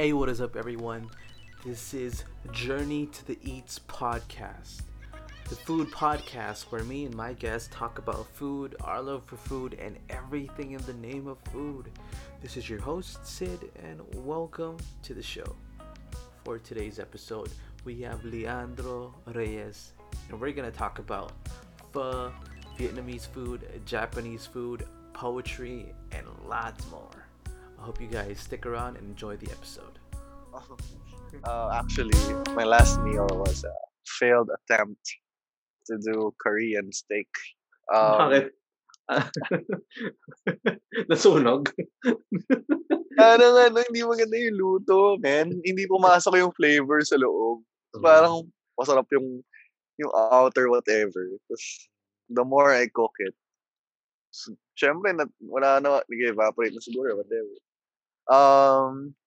[0.00, 1.10] Hey, what is up, everyone?
[1.62, 4.80] This is Journey to the Eats podcast,
[5.50, 9.76] the food podcast where me and my guests talk about food, our love for food,
[9.78, 11.90] and everything in the name of food.
[12.40, 15.54] This is your host, Sid, and welcome to the show.
[16.44, 17.50] For today's episode,
[17.84, 19.92] we have Leandro Reyes,
[20.30, 21.32] and we're gonna talk about
[21.92, 22.32] pho,
[22.78, 27.19] Vietnamese food, Japanese food, poetry, and lots more.
[27.80, 29.98] I hope you guys stick around and enjoy the episode.
[31.44, 32.18] Uh, actually,
[32.58, 33.72] my last meal was a
[34.18, 34.98] failed attempt
[35.86, 37.30] to do Korean steak.
[37.86, 38.50] Um, Bakit?
[41.10, 41.70] Nasunog?
[43.14, 45.54] parang ano, hindi maganda yung luto, man.
[45.62, 47.62] Hindi pumasok yung flavor sa loob.
[47.94, 48.02] Mm.
[48.02, 48.34] Parang
[48.74, 49.46] masarap yung
[50.02, 51.30] yung outer whatever.
[51.46, 51.62] Tapos,
[52.26, 53.38] the more I cook it,
[54.74, 57.54] syempre, na, wala na, nag-evaporate na siguro, whatever.
[58.30, 59.18] Um,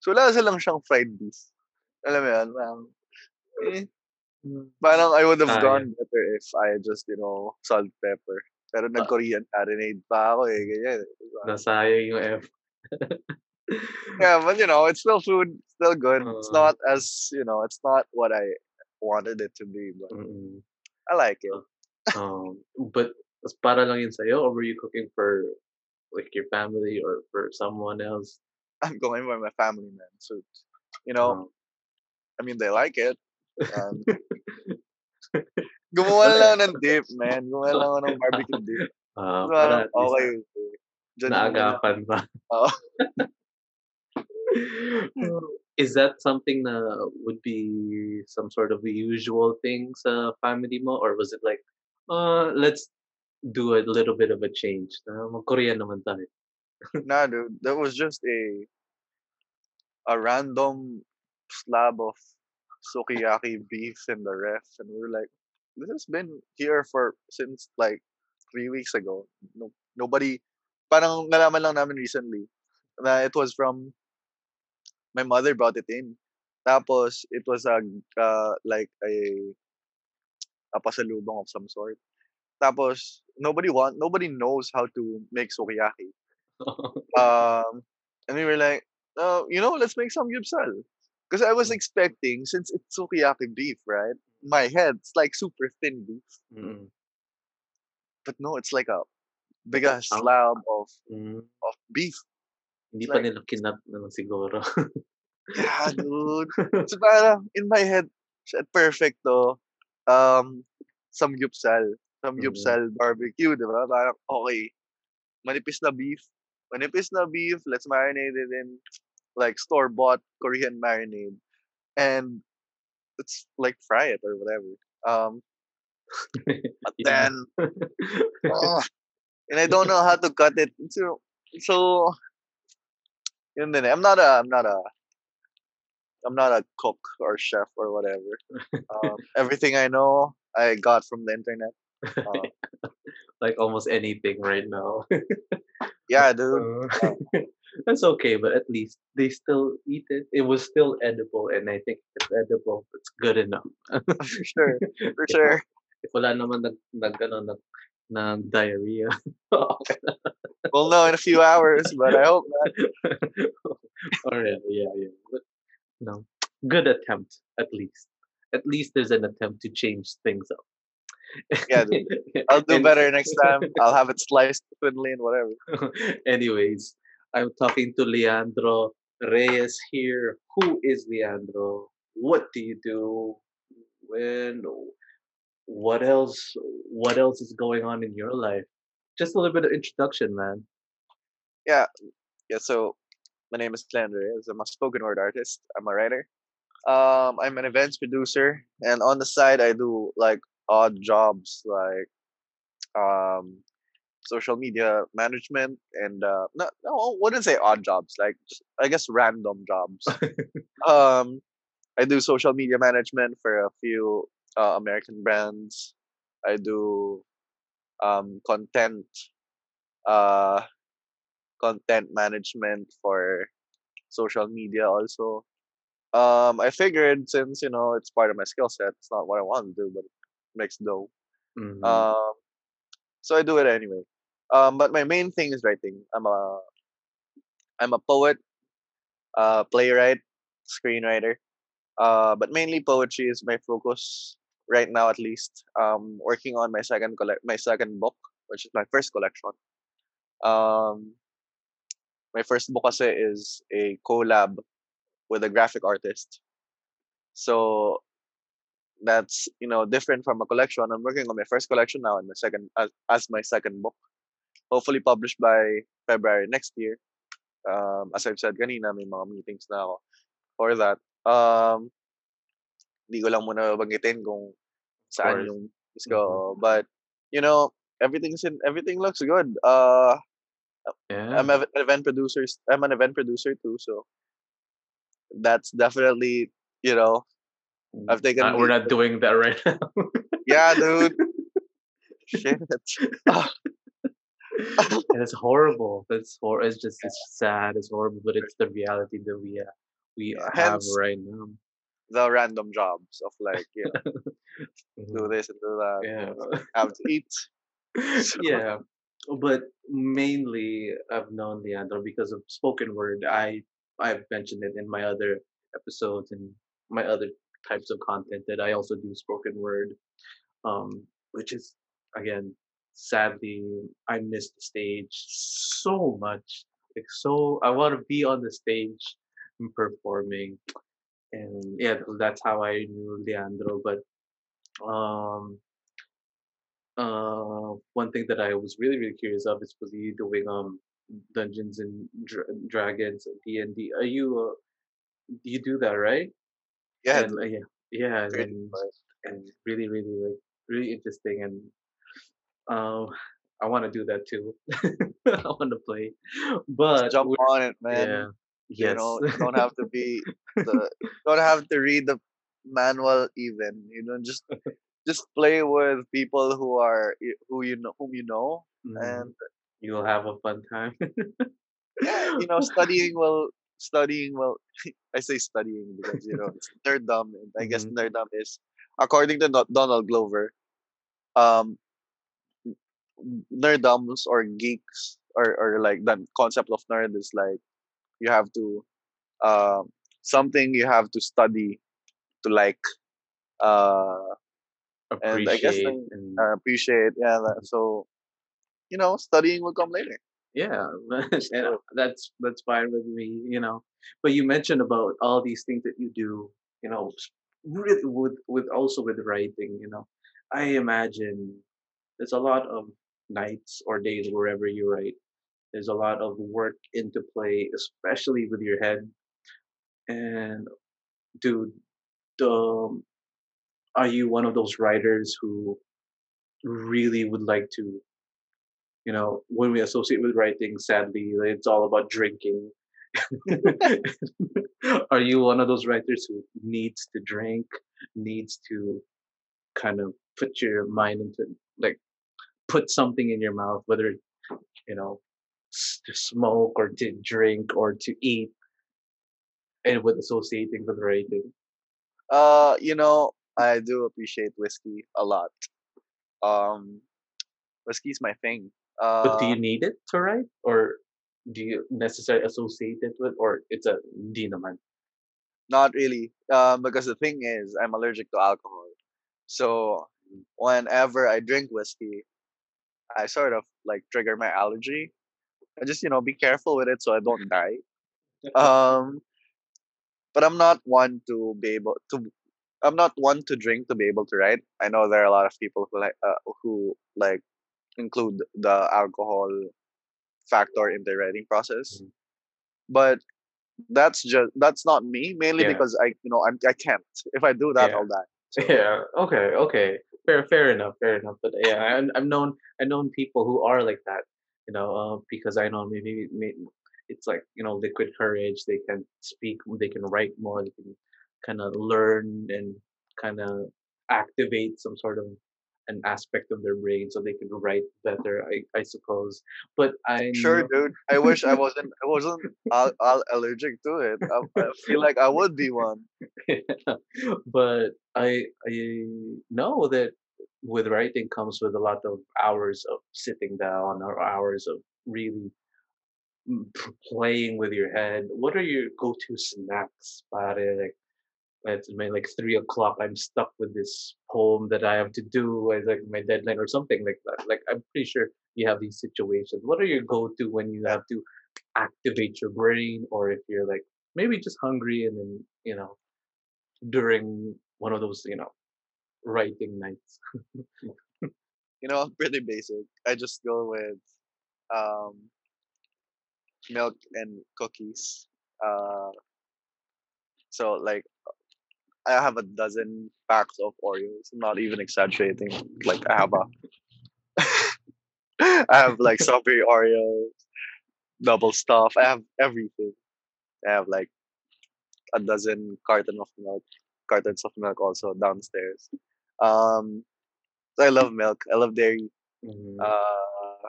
[0.00, 1.36] so, wala lang siyang fried beef.
[2.08, 2.80] Alam mo yan, parang,
[3.68, 3.84] eh,
[4.80, 5.62] parang I would have Sayang.
[5.62, 8.40] gone better if I just, you know, salt, pepper.
[8.72, 8.94] Pero Ah.
[8.96, 11.04] nag-Korean marinade pa ako eh, ganyan.
[11.04, 11.42] Diba?
[11.44, 12.44] Nasayang yung F.
[14.20, 16.26] Yeah, but you know, it's still food, still good.
[16.26, 16.58] It's Uh.
[16.66, 18.44] not as, you know, it's not what I
[19.00, 20.60] wanted it to be, but Mm-mm.
[21.08, 21.56] I like it.
[22.16, 22.60] Um,
[22.92, 23.12] but
[23.62, 25.46] para lang yun sa'yo or were you cooking for
[26.14, 28.38] like your family or for someone else?
[28.82, 30.12] I'm going for my family, man.
[30.18, 30.42] So,
[31.06, 31.48] you know, Um,
[32.40, 33.14] I mean, they like it.
[33.76, 34.02] Um,
[35.94, 37.46] gumawa na lang ng dip, man.
[37.46, 38.90] Gumawa lang ng barbecue dip.
[39.16, 40.42] ah, So, para okay.
[40.42, 40.70] okay.
[41.20, 42.18] Diyan na- naagapan pa.
[42.50, 42.68] Oo.
[45.80, 46.84] Is that something na
[47.24, 51.60] would be some sort of usual thing sa family mo or was it like,
[52.12, 52.88] uh, let's
[53.50, 54.94] do a little bit of a change.
[55.06, 56.26] Na mag-Korean naman tayo.
[57.06, 57.58] Nah, dude.
[57.62, 58.66] That was just a
[60.10, 61.02] a random
[61.50, 62.18] slab of
[62.82, 65.30] sukiyaki beef in the ref, and we were like,
[65.78, 68.02] "This has been here for since like
[68.50, 69.26] three weeks ago.
[69.54, 70.42] No, nobody,
[70.90, 72.50] parang nalaman lang namin recently
[73.00, 73.94] na it was from
[75.14, 76.16] my mother brought it in.
[76.68, 77.80] Tapos it was a
[78.20, 79.14] uh, like a
[80.74, 81.98] a pasalubong of some sort.
[82.62, 85.02] Tapos nobody want nobody knows how to
[85.32, 86.10] make sukiyaki.
[87.18, 87.82] Um,
[88.28, 88.86] and we were like,
[89.18, 90.80] oh, you know, let's make some gyupsal.
[91.28, 94.14] Because I was expecting, since it's sukiyaki beef, right?
[94.44, 96.28] My head, it's like super thin beef.
[96.54, 96.86] Mm.
[98.24, 99.02] But no, it's like a
[99.68, 100.22] big ass chunk.
[100.22, 101.38] slab of, Mm.
[101.42, 102.14] of beef.
[102.92, 104.62] Hindi It's pa like- nila kinat naman siguro.
[105.56, 106.48] Yeah, dude.
[106.88, 108.06] so parang in my head,
[108.54, 109.58] at perfecto,
[110.06, 110.62] um,
[111.10, 111.98] some gyupsal.
[112.24, 112.42] Some Mm.
[112.42, 113.86] gyupsal barbecue, di ba?
[113.90, 114.70] Parang, okay,
[115.46, 116.22] manipis na beef.
[116.72, 118.78] Manipis na beef, let's marinate it in
[119.36, 121.36] like store-bought Korean marinade.
[121.96, 122.40] And
[123.18, 124.72] let's like fry it or whatever.
[125.06, 125.42] Um,
[126.82, 127.46] but then,
[128.48, 128.82] oh,
[129.50, 130.72] and I don't know how to cut it.
[130.90, 131.20] So,
[131.60, 132.14] so
[133.56, 133.92] yun din eh.
[133.92, 134.78] I'm not a, I'm not a,
[136.26, 138.38] I'm not a cook or chef or whatever.
[138.88, 141.72] Um, everything I know, I got from the internet.
[142.04, 142.88] Uh,
[143.40, 145.04] like almost anything right now.
[146.08, 146.90] yeah, dude.
[147.02, 147.14] Uh,
[147.86, 150.28] That's okay, but at least they still eat it.
[150.30, 152.84] It was still edible, and I think it's edible.
[152.92, 153.64] It's good enough.
[153.88, 154.76] For sure.
[155.16, 155.56] For If sure.
[156.04, 157.60] If wala naman nag, nag, ano, nag,
[158.12, 159.08] nag diarrhea.
[159.56, 159.72] na.
[160.68, 162.72] We'll know in a few hours, but I hope not.
[164.24, 165.14] Or yeah, yeah, yeah.
[165.30, 165.42] But,
[166.00, 166.24] no,
[166.68, 168.06] good attempt at least.
[168.54, 170.64] At least there's an attempt to change things up.
[171.68, 172.06] Yeah, dude.
[172.50, 173.60] I'll do And- better next time.
[173.80, 175.52] I'll have it sliced thinly and whatever.
[176.26, 176.94] Anyways,
[177.34, 180.38] I'm talking to Leandro Reyes here.
[180.56, 181.88] Who is Leandro?
[182.14, 183.36] What do you do?
[184.08, 184.62] When?
[185.66, 186.52] What else?
[186.90, 188.64] What else is going on in your life?
[189.18, 190.64] Just a little bit of introduction, man.
[191.66, 191.86] Yeah,
[192.50, 192.58] yeah.
[192.58, 192.96] so
[193.52, 194.48] my name is Leandro Reyes.
[194.50, 195.60] I'm a spoken word artist.
[195.78, 196.26] I'm a writer.
[196.88, 202.08] Um, I'm an events producer, and on the side, I do like odd jobs like
[202.98, 203.58] um,
[204.24, 208.14] social media management and uh, no, no, I wouldn't say odd jobs.
[208.18, 210.06] Like just, I guess random jobs.
[210.86, 211.40] um,
[211.98, 215.94] I do social media management for a few uh, American brands.
[216.46, 217.22] I do
[218.02, 219.06] um, content.
[220.06, 220.62] Uh,
[221.62, 223.48] content management for
[224.08, 225.44] social media also.
[226.12, 229.38] Um, I figured since you know it's part of my skill set, it's not what
[229.38, 230.04] I want to do, but
[230.56, 231.10] makes dough.
[231.58, 231.84] Mhm.
[231.84, 232.34] Um,
[233.20, 234.02] so I do it anyway.
[234.52, 236.00] Um, but my main thing is writing.
[236.14, 236.60] I'm a
[237.80, 238.38] I'm a poet.
[239.36, 240.20] uh, playwright,
[240.66, 241.36] screenwriter.
[241.98, 244.36] Uh, but mainly poetry is my focus
[244.68, 245.64] right now, at least.
[245.80, 248.16] Um, working on my second collect my second book,
[248.48, 249.50] which is my first collection.
[250.44, 251.14] Um,
[252.34, 254.56] my first book kasi is a collab
[255.28, 256.40] with a graphic artist.
[257.34, 257.98] So
[259.02, 260.84] that's you know different from a collection.
[260.84, 263.94] I'm working on my first collection now and my second as, as my second book.
[264.70, 266.96] Hopefully published by February next year.
[267.68, 269.96] Um, as I've said kanina, may mga meetings na ako
[270.56, 270.98] for that.
[271.28, 271.90] Um,
[273.10, 274.56] di ko lang muna banggitin kung
[275.12, 276.56] saan yung is go.
[276.58, 276.86] But
[277.30, 277.70] you know,
[278.00, 279.54] everything's in everything looks good.
[279.62, 280.16] Uh,
[281.10, 281.38] Yeah.
[281.38, 282.44] I'm an event producer.
[282.70, 284.02] I'm an event producer too, so
[285.40, 286.50] that's definitely
[286.82, 287.24] you know
[288.08, 288.44] I've taken.
[288.44, 289.78] Uh, we're not doing that right now.
[290.46, 291.14] Yeah, dude.
[292.26, 292.60] Shit.
[295.12, 296.06] And it's horrible.
[296.10, 297.76] It's hor- It's just it's sad.
[297.76, 299.70] It's horrible, but it's the reality that we uh,
[300.16, 301.46] we Yeah, have right now.
[302.10, 304.12] the random jobs of like you know
[305.16, 306.00] do this and do that.
[306.04, 306.58] Yeah.
[306.74, 307.32] Have to eat.
[308.22, 308.76] So- yeah,
[309.40, 313.24] but mainly I've known Leandro because of spoken word.
[313.28, 313.62] I
[313.98, 315.40] I've mentioned it in my other
[315.78, 316.50] episodes and
[316.90, 317.28] my other
[317.68, 319.90] types of content that I also do spoken word,
[320.64, 321.74] um, which is
[322.16, 322.54] again
[322.94, 323.64] sadly
[324.08, 326.64] I miss the stage so much.
[326.96, 329.16] Like so, I want to be on the stage
[329.60, 330.58] and performing,
[331.32, 333.80] and yeah, that's how I knew Leandro.
[333.82, 334.00] But
[334.86, 335.58] um
[336.98, 340.78] uh one thing that I was really really curious of is was you doing um
[341.34, 343.92] Dungeons and Dra- Dragons D and D?
[343.96, 344.54] Are you uh,
[345.42, 346.30] you do that right?
[347.04, 347.26] Yeah.
[347.26, 348.70] and, uh, yeah, yeah, and,
[349.24, 350.38] and really really like
[350.68, 351.62] really interesting and
[352.68, 353.08] um
[353.62, 354.54] I want to do that too.
[355.26, 356.14] I want to play,
[356.68, 358.08] but Jump on it, man.
[358.08, 358.28] yeah,
[358.76, 360.26] You yes, know, you don't have to be
[360.64, 360.90] the
[361.26, 362.18] don't have to read the
[362.64, 363.86] manual even.
[363.90, 364.44] You know, just
[365.06, 367.16] just play with people who are
[367.48, 368.94] who you know whom you know Mhm.
[369.00, 369.34] and
[369.80, 370.96] you'll have a fun time.
[372.00, 373.48] yeah, you know, studying will
[373.82, 374.56] studying well
[375.16, 377.92] I say studying because you know it's nerddom and I guess Mhm.
[377.92, 378.58] nerddom is
[379.00, 380.52] according to Donald Glover,
[381.36, 381.78] um
[383.52, 387.60] nerddoms or geeks or, or like the concept of nerd is like
[388.20, 388.84] you have to
[389.44, 389.90] um
[390.22, 391.80] something you have to study
[392.44, 392.80] to like
[393.60, 394.34] uh
[395.22, 398.06] and I guess Appreciate then, and uh, appreciate yeah that, so
[398.90, 400.18] you know studying will come later
[400.54, 400.86] Yeah,
[401.40, 403.82] So- that's that's fine with me, you know.
[404.22, 406.50] But you mentioned about all these things that you do,
[406.82, 407.12] you know,
[407.64, 410.06] really with with also with writing, you know.
[410.52, 411.56] I imagine
[412.18, 412.86] there's a lot of
[413.30, 415.14] nights or days wherever you write.
[415.72, 419.10] There's a lot of work into play, especially with your head.
[420.08, 420.68] And
[421.40, 421.72] dude,
[422.42, 423.04] um,
[423.96, 425.78] are you one of those writers who
[426.64, 428.00] really would like to
[429.04, 432.70] you know, when we associate with writing, sadly, it's all about drinking.
[435.10, 437.66] Are you one of those writers who needs to drink,
[438.14, 439.00] needs to
[439.74, 441.44] kind of put your mind into,
[441.78, 441.98] like,
[442.68, 444.14] put something in your mouth, whether,
[444.88, 445.20] you know,
[446.06, 448.50] to smoke or to drink or to eat,
[449.84, 451.52] and with associating with writing?
[452.30, 455.50] uh you know i do appreciate whiskey a lot
[456.42, 457.00] um
[457.84, 458.70] whiskey's my thing
[459.02, 460.98] uh But do you need it to write, or
[461.52, 463.98] do you necessarily associate it with, or it's a
[464.32, 464.78] di naman?
[465.68, 466.32] Not really.
[466.52, 468.88] Um, because the thing is, I'm allergic to alcohol.
[469.46, 470.08] So
[470.56, 472.24] whenever I drink whiskey,
[473.16, 475.12] I sort of like trigger my allergy.
[475.80, 477.78] I just, you know, be careful with it so I don't die.
[478.54, 479.22] Um,
[480.34, 482.30] but I'm not one to be able to.
[482.84, 484.60] I'm not one to drink to be able to write.
[484.80, 487.40] I know there are a lot of people who like uh, who like
[487.98, 489.50] include the alcohol
[490.50, 492.10] factor in the writing process, Mhm.
[492.88, 493.18] but
[493.90, 495.34] that's just that's not me.
[495.38, 495.72] Mainly Yeah.
[495.72, 497.02] because I you know I'm, I can't.
[497.38, 497.96] If I do that, Yeah.
[497.96, 498.28] I'll die.
[498.54, 499.02] So, Yeah.
[499.24, 499.46] Okay.
[499.64, 499.88] Okay.
[500.26, 500.44] Fair.
[500.52, 500.94] Fair enough.
[501.00, 501.36] Fair enough.
[501.42, 502.48] But yeah, I, I've known
[502.80, 504.22] I've known people who are like that.
[504.68, 506.58] You know, uh, because I know maybe, maybe
[507.08, 508.58] it's like you know liquid courage.
[508.68, 509.58] They can speak.
[509.80, 510.62] They can write more.
[510.64, 510.94] They can
[511.46, 512.76] kind of learn and
[513.20, 513.52] kind of
[514.10, 515.26] activate some sort of
[515.92, 518.34] an aspect of their brain so they can write better.
[518.50, 519.42] I I suppose.
[519.76, 520.92] But I Sure, dude.
[521.10, 521.90] I wish I wasn't.
[522.04, 522.40] I wasn't
[522.72, 524.18] al- al- allergic to it.
[524.34, 526.00] I, I feel like I would be one.
[527.58, 528.30] but I
[528.68, 528.74] I
[529.50, 530.10] know that
[530.62, 535.50] with writing comes with a lot of hours of sitting down or hours of really
[536.48, 536.66] mm,
[537.10, 538.24] playing with your head.
[538.30, 540.76] What are your go-to snacks, pare?
[540.80, 540.96] Like
[541.64, 542.96] it's like three o'clock.
[543.00, 546.66] I'm stuck with this poem that I have to do as like my deadline or
[546.66, 547.46] something like that.
[547.48, 549.62] Like I'm pretty sure you have these situations.
[549.64, 551.22] What are your go-to when you have to
[551.76, 553.82] activate your brain, or if you're like
[554.14, 555.96] maybe just hungry and then you know
[556.90, 558.52] during one of those you know
[559.24, 560.18] writing nights.
[561.82, 562.86] You know, pretty basic.
[563.08, 563.98] I just go with
[564.72, 565.14] um,
[566.70, 568.28] milk and cookies.
[568.64, 569.10] Uh,
[570.50, 571.04] so like
[572.06, 574.32] I have a dozen packs of Oreos.
[574.32, 575.50] I'm not even exaggerating.
[575.84, 576.44] Like I have a
[578.40, 580.30] I have like strawberry Oreos,
[581.22, 581.92] Double Stuf.
[581.96, 582.92] I have everything.
[583.66, 584.10] I have like
[585.14, 586.64] a dozen carton of milk,
[587.08, 588.88] cartons of milk also downstairs.
[589.40, 590.04] Um,
[590.78, 591.44] so I love milk.
[591.52, 592.10] I love dairy.
[592.44, 592.76] Mhm.
[592.82, 593.68] Uh,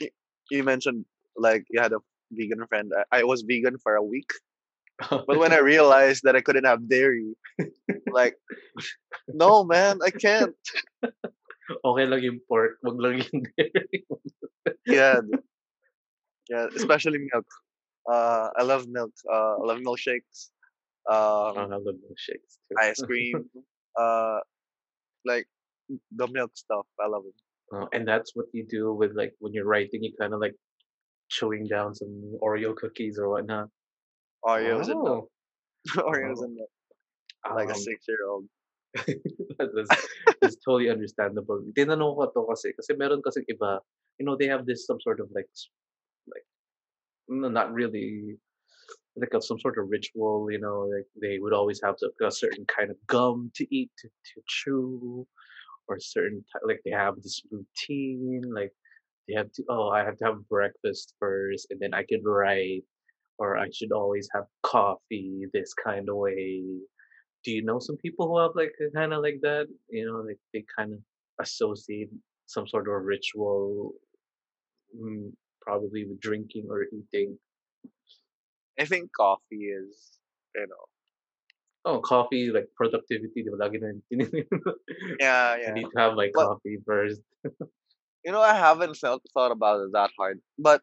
[0.00, 0.08] you,
[0.50, 1.04] you mentioned
[1.36, 2.00] like you had a
[2.32, 2.92] vegan friend.
[3.12, 4.30] I, I was vegan for a week,
[5.10, 7.34] but when I realized that I couldn't have dairy,
[8.12, 8.36] like,
[9.28, 10.54] no man, I can't.
[11.84, 14.04] okay lang yung pork, wag lang yung dairy.
[14.86, 15.20] Yeah,
[16.48, 17.46] yeah, especially milk.
[18.10, 19.12] Uh, I love milk.
[19.30, 20.50] Uh, I love milkshakes.
[21.08, 22.76] I Um, love milkshakes too.
[22.78, 23.50] ice cream.
[23.98, 24.38] Uh,
[25.24, 25.46] like
[26.14, 26.86] the milk stuff.
[27.00, 27.38] I love it.
[27.74, 30.54] Uh, and that's what you do with like when you're writing, you kind of like
[31.30, 33.68] chewing down some Oreo cookies or whatnot.
[34.44, 35.30] Oreos and milk.
[35.96, 36.44] Oh, Oreos oh.
[36.46, 36.70] and milk.
[37.54, 38.46] Like a Um, six-year-old.
[39.58, 40.06] that's,
[40.40, 41.64] that's totally understandable.
[41.74, 43.80] Tinanong ko to kasi, kasi meron kasi iba,
[44.18, 45.48] you know, they have this some sort of like,
[46.28, 46.44] like,
[47.28, 48.36] no, not really,
[49.16, 52.30] like a, some sort of ritual, you know, like they would always have to, a
[52.30, 55.26] certain kind of gum to eat, to, to chew,
[55.88, 58.72] or certain, like they have this routine, like
[59.26, 62.84] they have to, oh, I have to have breakfast first, and then I can write,
[63.38, 66.62] or I should always have coffee this kind of way
[67.44, 69.66] do you know some people who have like kind of like that?
[69.90, 71.00] You know, like they kind of
[71.40, 72.10] associate
[72.46, 73.92] some sort of ritual,
[74.96, 77.38] mm, probably with drinking or eating.
[78.78, 80.18] I think coffee is,
[80.54, 80.86] you know,
[81.84, 83.42] Oh, coffee, like productivity.
[83.42, 83.58] di ba?
[83.58, 83.90] Lagi na
[85.18, 87.20] yeah, I need to have my But coffee first.
[88.24, 90.80] you know, I haven't felt thought about it that hard, but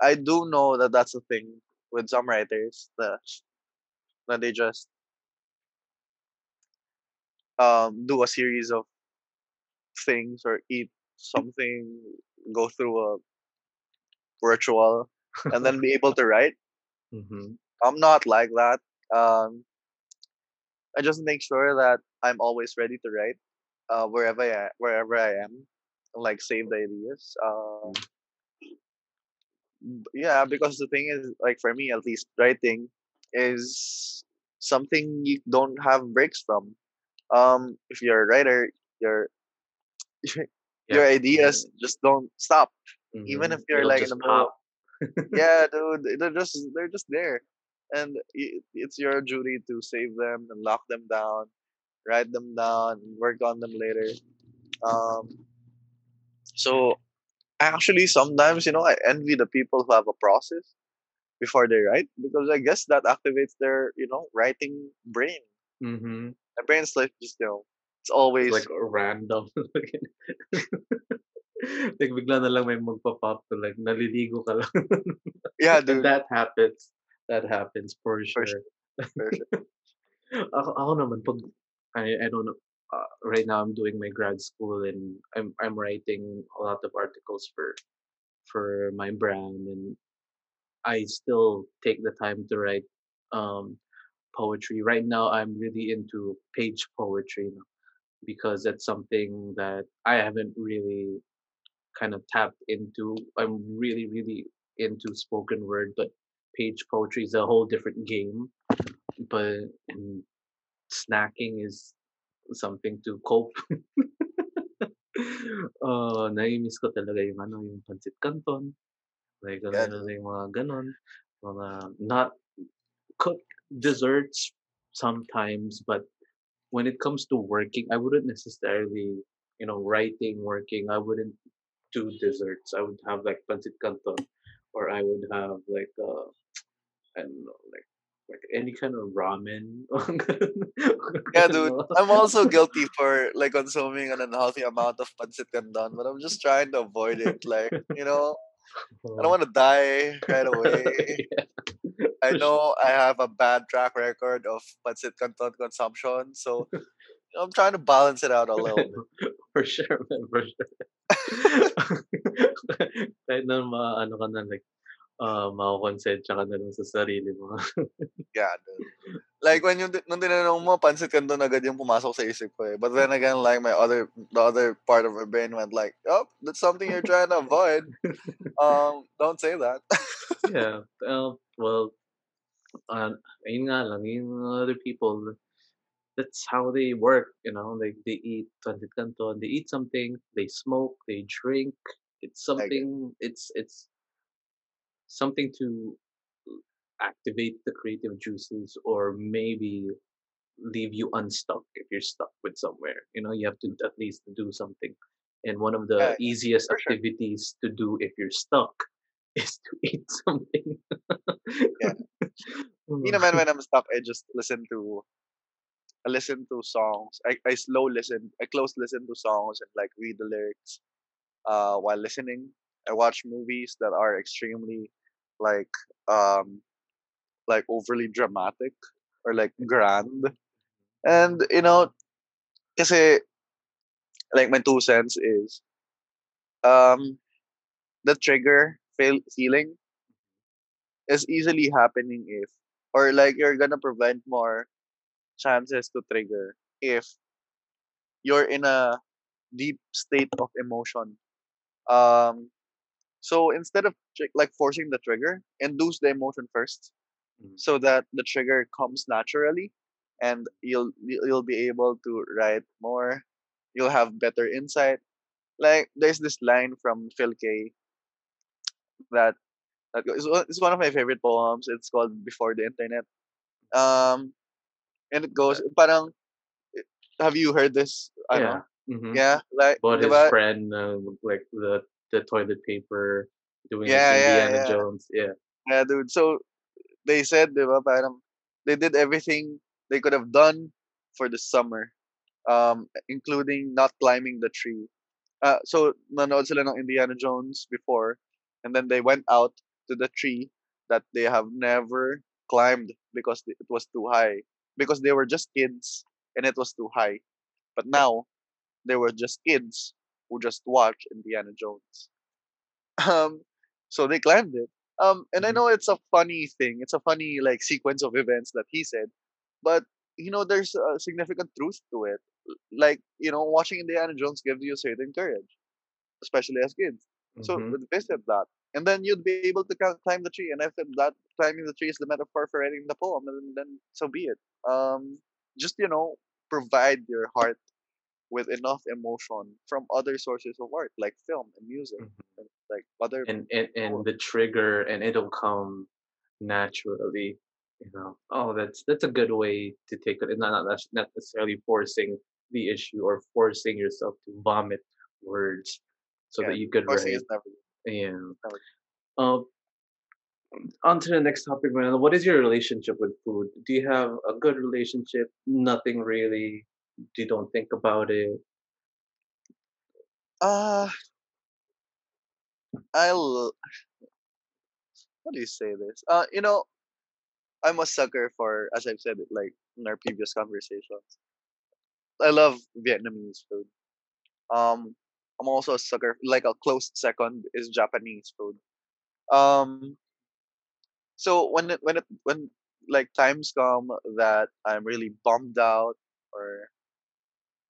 [0.00, 1.60] I do know that that's a thing
[1.92, 3.20] with some writers that
[4.28, 4.88] that they just
[7.58, 8.84] um do a series of
[10.04, 12.00] things or eat something,
[12.52, 13.18] go through a
[14.42, 15.10] ritual,
[15.50, 16.54] and then be able to write.
[17.12, 18.80] hmm I'm not like that.
[19.14, 19.64] Um,
[20.96, 23.36] I just make sure that I'm always ready to write,
[23.90, 25.66] uh, wherever I wherever I am,
[26.14, 27.36] like save the ideas.
[27.44, 28.15] Um, b-
[30.14, 32.88] yeah, because the thing is, like for me at least, writing
[33.32, 34.24] is
[34.58, 36.74] something you don't have breaks from.
[37.34, 39.28] Um, if you're a writer, your
[40.88, 41.06] your Yeah.
[41.06, 42.72] ideas just don't stop,
[43.26, 44.50] even hmm if you're It'll like in the middle.
[45.32, 47.40] Yeah, dude, they're just they're just there,
[47.94, 48.16] and
[48.74, 51.46] it's your duty to save them and lock them down,
[52.06, 54.18] write them down, work on them later.
[54.84, 55.44] Um,
[56.54, 56.98] so
[57.60, 60.64] actually, sometimes you know I envy the people who have a process
[61.40, 65.40] before they write because I guess that activates their you know writing brain.
[65.82, 67.64] hmm My brain's like just you know
[68.02, 69.48] it's always like random.
[72.00, 74.72] like bigla na lang may magpa-pop to like naliligo ka lang.
[75.58, 76.92] yeah, dude, that happens.
[77.28, 78.46] That happens for for sure.
[78.46, 78.64] sure,
[79.16, 79.50] for sure.
[80.58, 81.38] ako, ako naman pag
[81.96, 82.58] I I don't know
[82.92, 86.92] uh, right now I'm doing my grad school and I'm I'm writing a lot of
[86.96, 87.74] articles for
[88.50, 89.96] for my brand and
[90.84, 92.84] I still take the time to write
[93.32, 93.76] um
[94.36, 94.82] poetry.
[94.82, 97.50] Right now I'm really into page poetry
[98.26, 101.18] because that's something that I haven't really
[101.98, 103.16] kind of tapped into.
[103.38, 104.46] I'm really really
[104.78, 106.08] into spoken word, but
[106.56, 108.48] page poetry is a whole different game.
[109.30, 109.60] But
[110.92, 111.94] snacking is
[112.52, 113.54] something to cope.
[115.82, 118.74] uh, nai-miss ko talaga yung ano, yung pancit canton.
[119.42, 120.86] Like, Yeah, ano, yung mga ganon.
[121.44, 121.68] Mga
[122.00, 122.32] not
[123.18, 123.40] cook
[123.78, 124.52] desserts
[124.92, 126.02] sometimes, but
[126.70, 129.20] when it comes to working, I wouldn't necessarily,
[129.58, 131.34] you know, writing, working, I wouldn't
[131.92, 132.74] do desserts.
[132.76, 134.20] I would have like pancit canton,
[134.74, 136.28] or I would have like uh,
[137.16, 137.88] I don't know, like
[138.28, 139.86] like any kind of ramen.
[141.34, 141.72] Yeah, dude.
[141.96, 146.40] I'm also guilty for like consuming an unhealthy amount of pancit canton, but I'm just
[146.40, 147.44] trying to avoid it.
[147.44, 148.36] Like, you know,
[149.04, 149.28] I don't oh.
[149.28, 150.84] want to die right away.
[151.32, 156.68] yeah, I know I have a bad track record of pancit canton consumption, so
[157.38, 159.32] I'm trying to balance it out a little bit.
[159.52, 160.68] for sure, man, for sure.
[163.28, 164.64] Kahit na ma, ano ka na, like,
[165.20, 167.56] uh, makakonsensya ka na lang sa sarili mo.
[168.36, 169.24] Yeah, dude.
[169.40, 172.76] Like when yung nung tinanong mo, pancit canton agad yung pumasok sa isip ko eh.
[172.76, 176.28] But then again, like my other the other part of my brain went like, oh,
[176.44, 177.88] that's something you're trying to avoid.
[178.56, 179.84] Um, don't say that.
[180.48, 181.92] yeah, uh, well,
[182.88, 183.12] uh,
[183.44, 185.36] ayun nga lang, yung other people,
[186.16, 190.48] that's how they work, you know, like they eat pancit canton, they eat something, they
[190.48, 191.76] smoke, they drink.
[192.24, 193.88] It's something, it's, it's
[195.06, 195.96] something to
[197.00, 199.88] activate the creative juices or maybe
[200.58, 203.06] leave you unstuck if you're stuck with somewhere.
[203.14, 204.94] You know, you have to at least do something.
[205.44, 206.92] And one of the easiest for sure.
[206.94, 208.74] activities to do if you're stuck
[209.36, 210.78] is to eat something.
[211.80, 211.92] Yeah.
[212.88, 215.02] Me naman when I'm stuck, I just listen to
[216.06, 217.18] I listen to songs.
[217.26, 218.30] I, I slow listen.
[218.40, 220.80] I close listen to songs and like read the lyrics
[221.46, 222.50] uh while listening.
[222.88, 224.90] I watch movies that are extremely
[225.40, 225.70] like
[226.08, 226.62] um
[227.48, 228.74] like overly dramatic
[229.24, 230.24] or like grand.
[231.06, 231.92] And you know,
[232.78, 233.20] kasi
[234.34, 235.62] like my two cents is
[236.64, 237.18] um
[238.04, 239.76] the trigger feel, feeling
[241.08, 242.50] is easily happening if
[242.94, 244.66] or like you're gonna prevent more
[245.38, 247.06] chances to trigger if
[248.22, 248.98] you're in a
[249.56, 251.16] deep state of emotion.
[251.90, 252.50] Um
[253.26, 256.92] so instead of tri- like forcing the trigger, induce the emotion first
[257.42, 257.58] Mm.
[257.58, 259.72] so that the trigger comes naturally
[260.22, 263.24] and you'll you'll be able to write more
[263.74, 265.00] you'll have better insight.
[265.58, 267.72] Like there's this line from Phil Kaye
[269.10, 269.34] that
[269.94, 271.66] that is one is one of my favorite poems.
[271.68, 273.04] It's called before the internet.
[273.74, 274.34] Um
[275.12, 276.12] and it goes parang
[277.20, 278.40] have you heard this i Yeah.
[278.40, 283.28] know hmm yeah like But his friend, uh, like the the toilet paper,
[283.70, 285.06] doing yeah yeah Indiana yeah Jones.
[285.12, 285.34] Yeah.
[285.70, 286.38] yeah dude so
[287.06, 288.20] they said diba, parang
[288.66, 289.58] they did everything
[289.90, 290.70] they could have done
[291.16, 291.92] for the summer
[292.48, 294.86] um including not climbing the tree
[295.42, 298.18] uh, so nanood sila ng Indiana Jones before
[298.64, 299.52] and then they went out
[299.88, 300.50] to the tree
[300.90, 304.42] that they have never climbed because it was too high
[304.78, 306.04] because they were just kids
[306.36, 307.18] and it was too high
[307.76, 308.24] but now
[308.86, 309.94] they were just kids
[310.30, 312.10] who just watched Indiana Jones.
[313.06, 313.42] Um
[313.88, 314.70] so they climbed it.
[315.02, 315.52] Um and I Mhm.
[315.52, 319.08] know it's a funny thing it's a funny like sequence of events that he said
[319.62, 319.84] but
[320.16, 322.20] you know there's a significant truth to it.
[322.72, 325.52] Like you know watching Indiana Jones gives you a certain courage
[326.22, 327.06] especially as kids.
[327.40, 330.74] So hmm visit that and then you'd be able to climb the tree and if
[330.96, 334.24] that climbing the tree is the metaphor for writing the poem then, then so be
[334.26, 334.38] it.
[334.68, 335.18] Um
[335.58, 336.16] just you know
[336.50, 337.58] provide your heart
[338.30, 343.24] with enough emotion from other sources of art like film and music and like other
[343.28, 345.86] And and and the trigger, and it'll come
[346.40, 347.38] naturally.
[347.80, 348.16] You know.
[348.30, 350.38] Oh, that's that's a good way to take it.
[350.38, 352.18] Not not necessarily forcing
[352.52, 354.80] the issue or forcing yourself to vomit
[355.22, 355.80] words
[356.30, 357.16] so yeah that you could forcing write.
[357.16, 357.42] is never.
[357.84, 358.18] Yeah.
[358.44, 358.60] never
[359.18, 359.46] Um.
[360.84, 362.00] On to the next topic, man.
[362.00, 363.48] What is your relationship with food?
[363.66, 365.28] Do you have a good relationship?
[365.46, 366.64] Nothing really.
[367.16, 368.40] You don't think about it.
[370.40, 370.88] uh
[372.94, 373.52] I'll
[375.24, 376.02] how do you say this?
[376.08, 376.64] Uh you know
[377.64, 381.18] I'm a sucker for as I've said it like in our previous conversations
[382.22, 383.66] I love Vietnamese food.
[384.54, 384.94] Um
[385.40, 388.56] I'm also a sucker like a close second is Japanese food.
[389.32, 389.96] Um
[391.16, 392.50] so when it when it when
[392.88, 395.94] like times come that I'm really bummed out
[396.32, 396.68] or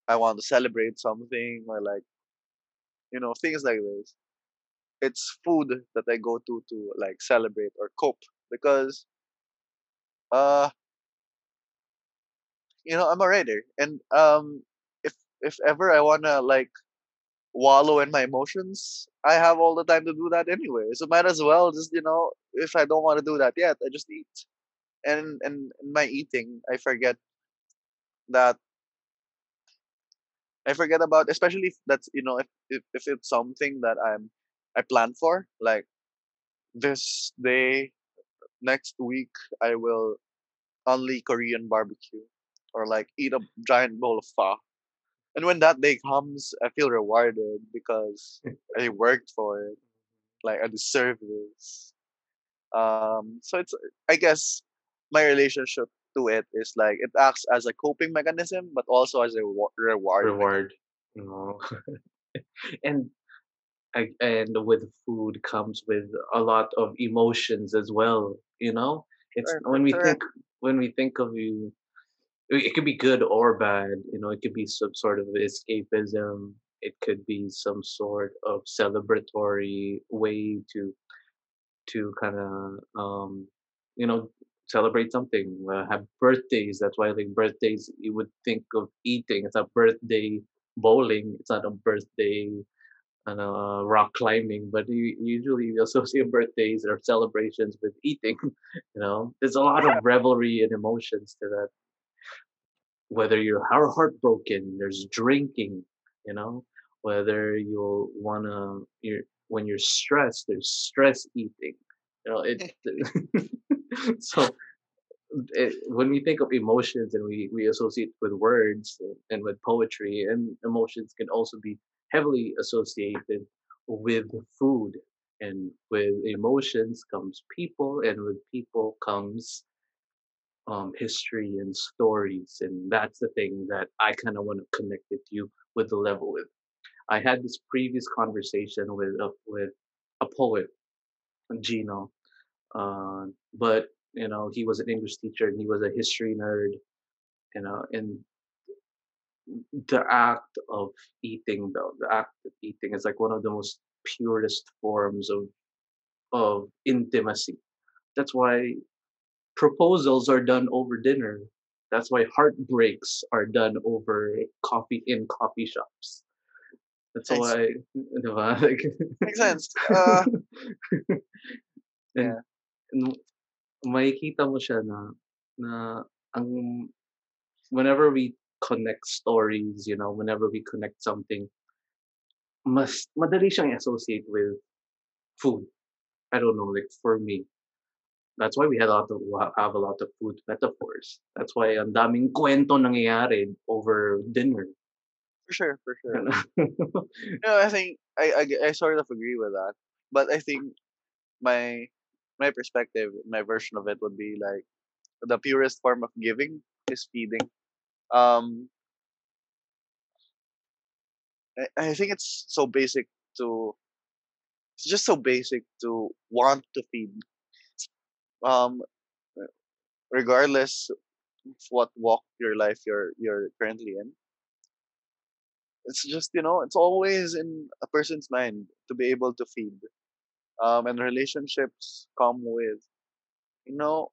[0.08, 2.02] I want to celebrate something or like
[3.12, 4.14] you know things like this
[5.02, 9.06] it's food that I go to to like celebrate or cope because
[10.32, 10.70] uh
[12.84, 14.62] you know I'm a writer and um
[15.04, 16.70] if if ever I wanna like
[17.54, 21.26] wallow in my emotions I have all the time to do that anyway so might
[21.26, 24.10] as well just you know if I don't want to do that yet I just
[24.10, 24.26] eat.
[25.06, 27.16] And and in my eating I forget
[28.28, 28.56] that
[30.66, 34.30] I forget about especially if that's you know if if, if it's something that I'm
[34.76, 35.86] I plan for like
[36.74, 37.92] this day
[38.62, 39.30] next week
[39.62, 40.16] I will
[40.86, 42.24] only Korean barbecue
[42.74, 44.56] or like eat a giant bowl of pho.
[45.34, 48.40] And when that day comes, I feel rewarded because
[48.78, 49.78] I worked for it.
[50.44, 51.92] Like I deserve this.
[52.74, 53.74] Um, so it's
[54.08, 54.62] I guess
[55.12, 59.34] my relationship to it is like it acts as a coping mechanism, but also as
[59.34, 60.24] a reward.
[60.26, 60.74] Reward.
[61.14, 61.60] You know.
[62.84, 63.10] and
[64.20, 69.60] and with food comes with a lot of emotions as well you know it's Sure,
[69.72, 70.22] when we correct.
[70.22, 70.22] think
[70.60, 71.72] when we think of you
[72.50, 75.26] it it could be good or bad you know it could be some sort of
[75.46, 76.52] escapism
[76.82, 80.92] it could be some sort of celebratory way to
[81.88, 83.48] to kind of um
[83.96, 84.30] you know
[84.68, 89.56] celebrate something uh, have birthdays that's why like birthdays you would think of eating it's
[89.56, 90.40] a birthday
[90.76, 92.50] bowling it's not a birthday
[93.26, 98.36] and uh, rock climbing, but you, usually we associate birthdays or celebrations with eating.
[98.94, 101.68] You know, there's a lot of revelry and emotions to that.
[103.08, 105.84] Whether you're heart- heartbroken, there's drinking.
[106.26, 106.64] You know,
[107.02, 111.74] whether you'll wanna you're when you're stressed, there's stress eating.
[112.24, 112.74] You know, it.
[114.20, 114.48] so
[115.52, 120.26] it, when we think of emotions and we, we associate with words and with poetry
[120.30, 121.78] and emotions can also be
[122.12, 123.46] heavily associated
[123.88, 124.26] with
[124.58, 124.92] food.
[125.40, 129.64] And with emotions comes people and with people comes
[130.66, 132.58] um, history and stories.
[132.62, 135.96] And that's the thing that i kind of want to connect with you with the
[135.96, 136.46] level with.
[137.10, 139.14] I had this previous conversation with
[139.46, 139.70] with
[140.22, 140.68] a poet
[141.60, 142.10] gino
[142.78, 146.72] uh, but you know he was an english teacher and he was a history nerd
[147.54, 148.18] you know and
[149.88, 150.88] the act of
[151.22, 155.44] eating though the act of eating is like one of the most purest forms of
[156.32, 157.56] of intimacy
[158.16, 158.72] that's why
[159.56, 161.38] proposals are done over dinner
[161.92, 164.34] that's why heartbreaks are done over
[164.64, 166.24] coffee in coffee shops
[167.16, 167.68] that's Makes why
[168.22, 168.60] diba?
[168.62, 168.82] like
[169.22, 169.70] makes sense.
[169.92, 170.24] Uh,
[172.14, 172.40] yeah.
[172.94, 173.20] N-
[173.86, 174.98] makikita mo siya na
[175.58, 175.72] na
[176.36, 176.48] ang
[177.70, 181.48] whenever we connect stories, you know, whenever we connect something,
[182.66, 184.58] mas madali siyang associate with
[185.40, 185.64] food.
[186.32, 187.46] I don't know, like for me.
[188.38, 189.20] That's why we had a lot of
[189.56, 191.20] have a lot of food metaphors.
[191.36, 194.68] That's why ang daming kwento nangyayari over dinner.
[195.48, 196.20] For sure, for sure.
[197.46, 199.72] No, I think I, I I sort of agree with that,
[200.12, 200.64] but I think
[201.40, 201.88] my
[202.38, 204.64] my perspective, my version of it would be like
[205.22, 207.48] the purest form of giving is feeding.
[208.12, 208.68] Um,
[211.58, 213.06] I, I think it's so basic
[213.38, 213.74] to
[214.76, 217.10] it's just so basic to want to feed.
[218.44, 218.82] Um,
[220.10, 220.96] regardless of
[221.70, 224.12] what walk your life you're you're currently in,
[225.86, 229.74] it's just you know it's always in a person's mind to be able to feed.
[230.62, 232.80] Um, and relationships come with
[233.66, 234.10] you know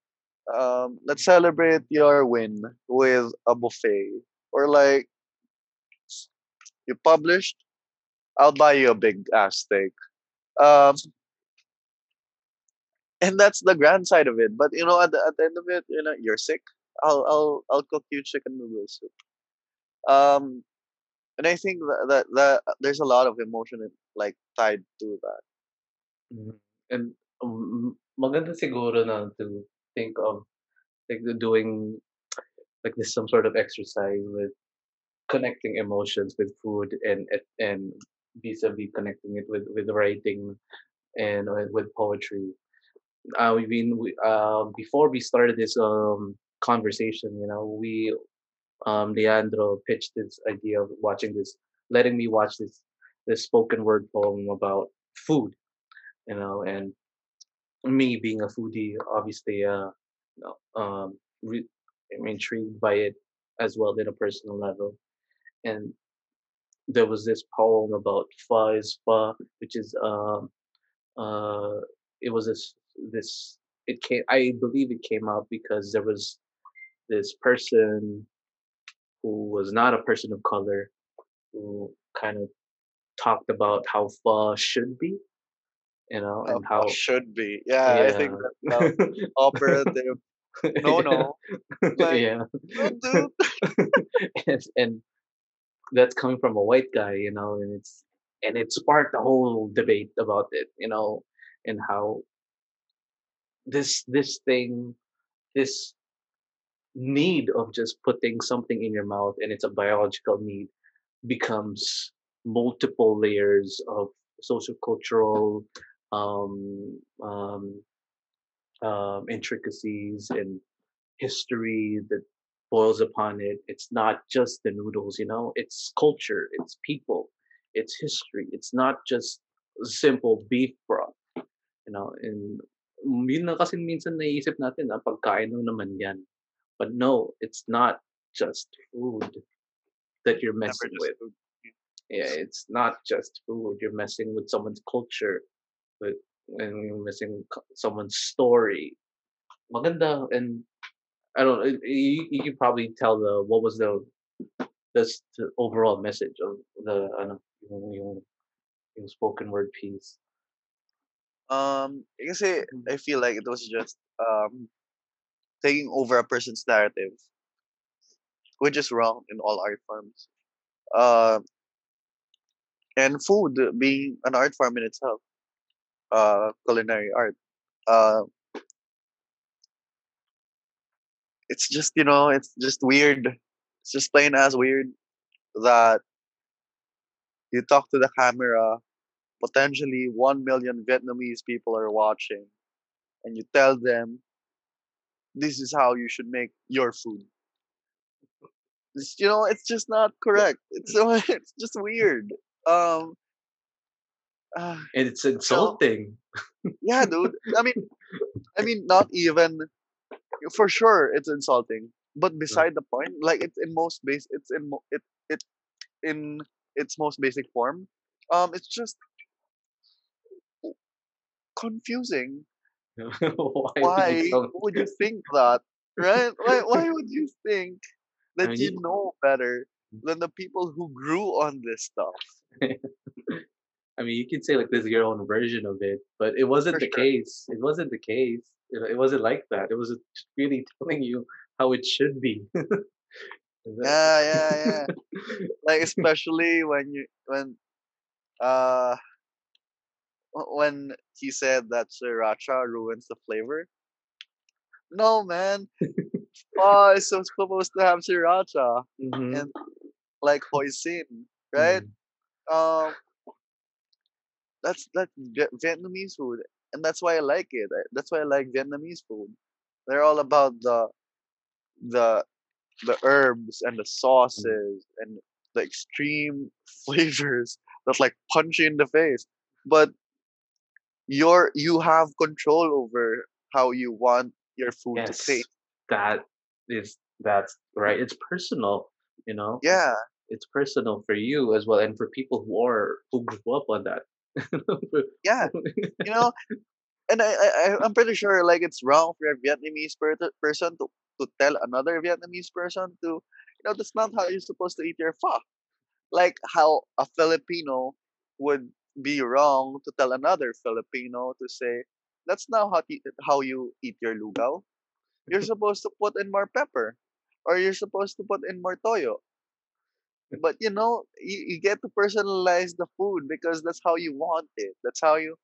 [0.53, 4.21] um, let's celebrate your win with a buffet.
[4.51, 5.07] Or like
[6.87, 7.55] you published
[8.37, 9.93] i'll buy you a big ass steak.
[10.59, 10.95] Um,
[13.21, 14.57] and that's the grand side of it.
[14.57, 16.61] But you know at the, at the end of it you know you're sick.
[17.03, 19.11] I'll i'll i'll cook you chicken noodle soup.
[20.07, 20.63] Um
[21.37, 23.79] and i think that, that, that there's a lot of emotion
[24.15, 25.41] like tied to that
[26.33, 26.53] Mhm.
[26.89, 29.63] And um, maganda siguro na to
[29.95, 30.43] think of
[31.09, 31.99] like doing
[32.83, 34.51] like this some sort of exercise with
[35.29, 37.27] connecting emotions with food and
[37.59, 37.93] and
[38.43, 40.57] vis-a-vis connecting it with with writing
[41.17, 42.47] and uh, with poetry.
[43.39, 48.15] Uh, we've been we, uh, before we started this um conversation, you know, we
[48.85, 51.55] um Leandro pitched this idea of watching this,
[51.89, 52.81] letting me watch this
[53.27, 54.89] this spoken word poem about
[55.27, 55.53] food,
[56.27, 56.93] you know, and
[57.83, 59.89] me being a foodie, obviously, uh,
[60.75, 61.67] um, re-
[62.17, 63.15] I'm intrigued by it
[63.59, 64.95] as well in a personal level.
[65.65, 65.93] And
[66.87, 70.49] there was this poem about pho is pho, which is um
[71.17, 71.79] uh
[72.21, 72.75] it was this
[73.11, 73.57] this
[73.87, 76.39] it came I believe it came out because there was
[77.09, 78.25] this person
[79.23, 80.91] who was not a person of color
[81.53, 82.49] who kind of
[83.21, 85.17] talked about how pho should be,
[86.09, 88.79] you know, and how should be yeah i think yeah.
[88.79, 88.95] that's
[89.37, 90.17] how operative
[90.83, 91.35] no no
[91.97, 92.43] like yeah.
[93.03, 93.29] no
[94.47, 95.01] and, and
[95.93, 98.03] that's coming from a white guy, you know, and it's
[98.41, 101.21] and it sparked a whole debate about it, you know,
[101.65, 102.21] and how
[103.65, 104.95] this this thing,
[105.55, 105.93] this
[106.95, 110.67] need of just putting something in your mouth and it's a biological need
[111.25, 112.11] becomes
[112.45, 114.09] multiple layers of
[114.41, 115.63] social cultural
[116.13, 117.63] um, um,
[118.81, 120.59] um, intricacies and
[121.19, 122.21] history that
[122.69, 123.57] boils upon it.
[123.67, 125.53] It's not just the noodles, you know.
[125.55, 127.29] It's culture, it's people,
[127.73, 128.47] it's history.
[128.51, 129.41] It's not just
[129.83, 132.11] simple beef broth, you know.
[132.21, 132.59] And
[133.29, 136.25] yun na kasi minsan naiisip natin, na pagkain lang naman yan.
[136.79, 138.01] But no, it's not
[138.35, 139.29] just food
[140.25, 141.15] that you're messing with.
[141.19, 141.33] food.
[142.09, 143.77] Yeah, it's not just food.
[143.81, 145.41] You're messing with someone's culture,
[146.03, 146.19] with
[146.59, 147.43] and you're missing
[147.75, 148.95] someone's story.
[149.73, 150.61] Maganda, and
[151.37, 151.61] I don't.
[151.63, 154.03] uh, You, you can probably tell the what was the
[154.93, 157.39] this the overall message of the ano,
[157.71, 158.21] yung,
[158.97, 160.19] yung, spoken word piece.
[161.49, 162.85] Um, kasi Mhm.
[162.91, 164.69] I feel like it was just um
[165.63, 167.15] taking over a person's narrative,
[168.59, 170.27] which is wrong in all art forms.
[170.93, 171.39] Uh,
[172.97, 175.21] and food being an art form in itself,
[176.13, 177.35] uh, culinary art.
[177.87, 178.21] Uh,
[181.49, 183.27] it's just you know, it's just weird.
[183.81, 184.87] It's just plain as weird
[185.55, 186.01] that
[187.51, 188.77] you talk to the camera.
[189.43, 192.45] Potentially, one million Vietnamese people are watching,
[193.25, 194.19] and you tell them
[195.35, 197.25] this is how you should make your food.
[198.95, 200.59] It's, you know, it's just not correct.
[200.71, 200.93] It's
[201.29, 202.31] it's just weird.
[202.67, 203.15] Um,
[204.57, 206.17] uh, And it's insulting.
[206.81, 207.33] yeah, dude.
[207.57, 207.73] I mean,
[208.57, 209.59] I mean, not even
[210.55, 211.11] for sure.
[211.13, 215.01] It's insulting, but beside the point, like it's in most base, it's in mo- it
[215.29, 215.43] it
[216.03, 216.39] in
[216.75, 217.87] its most basic form.
[218.31, 218.97] Um, it's just
[221.57, 222.45] confusing.
[223.21, 225.61] Why would you Why would you think that,
[225.97, 226.33] right?
[226.37, 227.81] Why why would you think
[228.43, 229.67] I that mean, you you, know better
[230.03, 232.15] than the people who grew on this stuff?
[233.99, 236.45] I mean, you could say like this is your own version of it, but it
[236.45, 237.03] wasn't For the sure.
[237.03, 237.45] case.
[237.49, 238.41] It wasn't the case.
[238.71, 239.67] Know, it wasn't like that.
[239.71, 239.97] It was
[240.37, 241.25] really telling you
[241.59, 242.43] how it should be.
[243.65, 244.87] Yeah, yeah, yeah.
[245.65, 247.57] Like especially when you when
[248.41, 248.95] uh
[250.33, 253.67] when he said that sriracha ruins the flavor.
[254.91, 255.67] No, man.
[256.57, 259.51] Oh, it's so supposed to have sriracha Mhm, and
[260.21, 261.81] like hoisin, right?
[261.81, 261.91] mhm.
[262.51, 262.95] Um,
[264.63, 265.11] that's that's
[265.63, 266.39] Vietnamese food,
[266.73, 267.69] and that's why I like it.
[267.93, 269.29] That's why I like Vietnamese food.
[269.87, 270.87] They're all about the
[271.89, 272.23] the
[272.85, 273.87] the herbs and the Mm.
[274.01, 275.19] sauces and
[275.55, 276.51] the extreme
[276.85, 279.25] flavors that like punch you in the face.
[279.65, 279.91] But
[281.07, 285.49] you're you have control over how you want your food to taste.
[285.89, 286.25] that
[286.69, 287.99] is that's right.
[287.99, 288.89] It's personal,
[289.27, 289.59] you know.
[289.61, 289.93] Yeah,
[290.29, 293.83] It's personal for you as well, and for people who are who grew up on
[293.83, 294.03] that.
[295.23, 295.47] Yeah.
[296.05, 296.31] You know,
[297.11, 300.87] and I, I I'm pretty sure like it's wrong for a Vietnamese per- person to
[301.21, 304.97] to tell another Vietnamese person to you know that's not how you're supposed to eat
[304.99, 305.39] your pho.
[306.11, 307.93] Like how a Filipino
[308.39, 308.69] would
[309.01, 311.83] be wrong to tell another Filipino to say
[312.27, 314.61] that's not how to, how you eat your lugaw.
[315.29, 316.95] You're supposed to put in more pepper,
[317.45, 319.21] or you're supposed to put in more toyo.
[320.41, 324.47] But you know, you, you get to personalize the food because that's how you want
[324.57, 324.75] it.
[324.83, 325.35] That's how you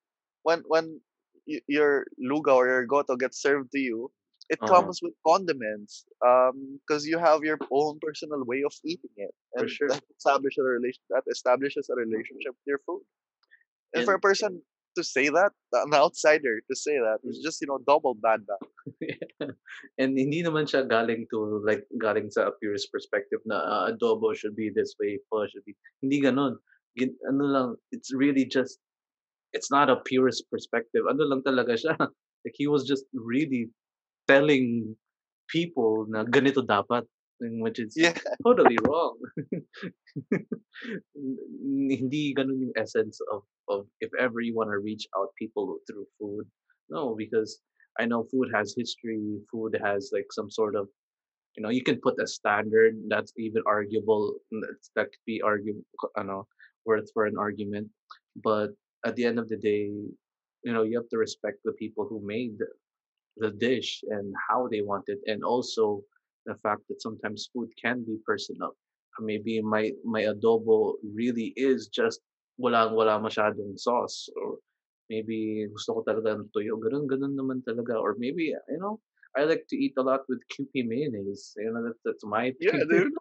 [0.44, 1.00] when when
[1.48, 4.12] y- your luga or your goto gets served to you,
[4.50, 6.06] it uh, comes with condiments.
[6.26, 9.90] Um, because you have your own personal way of eating it, and sure.
[9.90, 13.02] that establishes a relation that establishes a relationship with your food.
[13.94, 14.62] And for a person
[14.96, 18.42] to say that, an outsider to say that, is mm, just you know double bad
[18.46, 19.52] bad.
[20.02, 24.36] and hindi naman siya galing to like galing sa a purist perspective na ah, adobo
[24.36, 25.76] should be this way, pho should be.
[26.02, 26.58] Hindi ganon.
[26.98, 28.80] Gin, ano lang, it's really just
[29.54, 31.06] it's not a purist perspective.
[31.10, 31.96] Ano lang talaga siya.
[32.48, 33.68] Like he was just really
[34.24, 34.96] telling
[35.52, 37.04] people na ganito dapat,
[37.42, 38.14] which is Yeah,
[38.46, 39.18] totally wrong.
[41.16, 46.06] Hindi ganun yung essence of, of if ever you want to reach out people through
[46.20, 46.46] food.
[46.90, 47.60] No, because
[48.00, 50.88] I know food has history, food has like some sort of,
[51.56, 54.36] you know, you can put a standard that's even arguable,
[54.96, 55.76] that could be argue,
[56.18, 56.48] know
[56.86, 57.88] worth for an argument.
[58.44, 58.70] But
[59.06, 59.92] at the end of the day,
[60.64, 62.58] you know, you have to respect the people who made
[63.38, 66.02] the dish and how they want it, and also
[66.50, 68.74] the fact that sometimes food can be personal.
[69.22, 72.20] Maybe my my adobo really is just
[72.58, 74.58] walang wala masyadong sauce or
[75.12, 76.80] maybe gusto ko talaga ng tuyo.
[76.82, 78.00] Ganun ganun naman talaga.
[78.00, 78.98] Or maybe, you know,
[79.38, 81.54] I like to eat a lot with Kewpie mayonnaise.
[81.58, 83.14] You know, that's, that's my yeah, dude.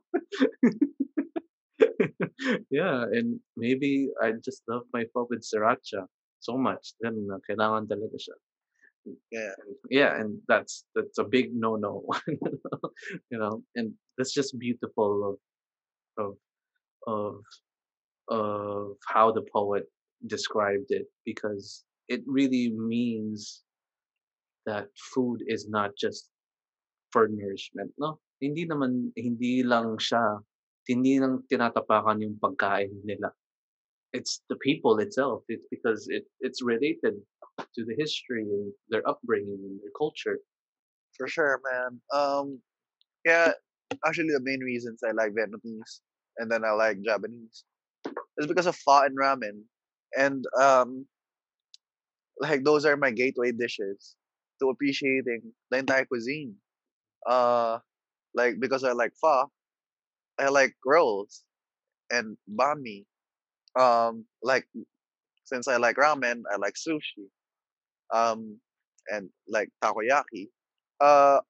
[2.70, 6.06] yeah, and maybe I just love my pho with sriracha.
[6.40, 8.36] so much, then uh, kailangan talaga siya.
[9.30, 9.56] Yeah.
[9.90, 12.04] Yeah, and that's that's a big no-no.
[13.30, 15.38] you know, and that's just beautiful
[16.16, 16.32] of of
[17.06, 17.34] of
[18.28, 19.84] of how the poet
[20.26, 23.62] described it because it really means
[24.66, 26.28] that food is not just
[27.12, 28.20] for nourishment, no?
[28.40, 30.42] Hindi naman hindi lang siya
[30.88, 33.28] hindi lang tinatapakan yung pagkain nila.
[34.16, 35.44] It's the people itself.
[35.52, 37.20] It's because it it's related
[37.58, 40.38] to the history and their upbringing and their culture.
[41.16, 42.00] For sure, man.
[42.12, 42.60] Um,
[43.24, 43.52] yeah.
[44.06, 46.00] Actually, the main reasons I like Vietnamese
[46.38, 47.64] and then I like Japanese
[48.38, 49.62] is because of pho and ramen,
[50.16, 51.06] and um,
[52.40, 54.14] like those are my gateway dishes
[54.60, 56.54] to appreciating the entire cuisine.
[57.26, 57.78] Uh,
[58.34, 59.50] like because I like pho,
[60.38, 61.42] I like rolls
[62.10, 63.04] and banh mi.
[63.78, 64.66] Um, like
[65.44, 67.26] since I like ramen, I like sushi.
[68.12, 68.58] Um,
[69.08, 70.48] and like takoyaki.
[71.00, 71.40] Uh,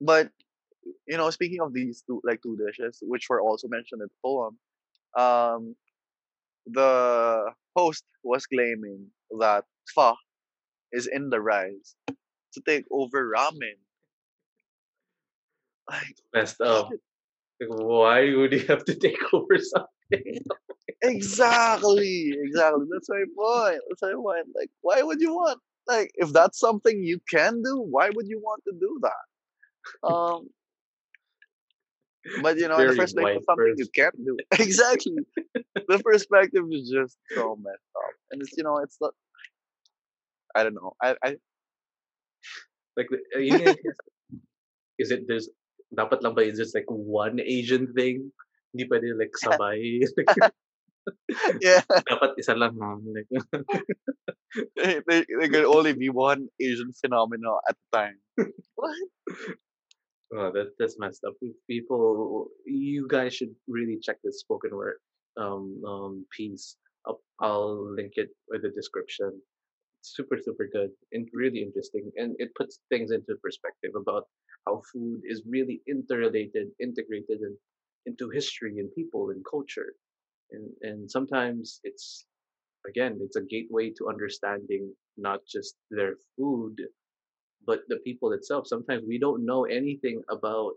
[0.00, 0.30] but
[1.06, 4.20] you know, speaking of these two like two dishes, which were also mentioned in the
[4.22, 4.56] poem,
[5.16, 5.74] um,
[6.66, 9.06] the host was claiming
[9.38, 10.14] that pho
[10.92, 11.94] is in the rise
[12.52, 13.78] to take over ramen.
[15.88, 16.90] Like Messed up.
[17.60, 20.44] Like, why would you have to take over something?
[21.02, 22.86] Exactly, exactly.
[22.92, 23.80] That's my point.
[23.88, 24.46] That's my point.
[24.54, 25.60] Like, why would you want?
[25.86, 30.08] Like, if that's something you can do, why would you want to do that?
[30.08, 30.48] Um,
[32.42, 34.36] but you know, in the Very first it's something you can't do.
[34.58, 35.16] exactly.
[35.88, 39.14] The perspective is just so messed up, and it's you know, it's not.
[40.54, 40.94] I don't know.
[41.02, 41.36] I I
[42.96, 43.74] Like, the- uh,
[44.98, 45.48] is it there's
[45.92, 48.32] dapat lang ba is just like one Asian thing?
[48.72, 50.00] Hindi pwede like sabay.
[51.60, 51.82] Yeah.
[52.10, 52.78] dapat isa lang.
[53.06, 53.30] Like,
[54.76, 58.18] there, there can only be one Asian phenomenon at a time.
[58.74, 58.96] What?
[60.36, 61.34] oh, that that's messed up.
[61.68, 64.98] People, you guys should really check this spoken word
[65.36, 66.76] um um piece.
[67.06, 69.40] I'll, I'll link it with the description.
[70.06, 74.24] super super good and really interesting and it puts things into perspective about
[74.66, 77.56] how food is really interrelated integrated in,
[78.06, 79.94] into history and people and culture
[80.52, 82.26] and and sometimes it's
[82.88, 86.76] again it's a gateway to understanding not just their food
[87.66, 90.72] but the people itself sometimes we don't know anything about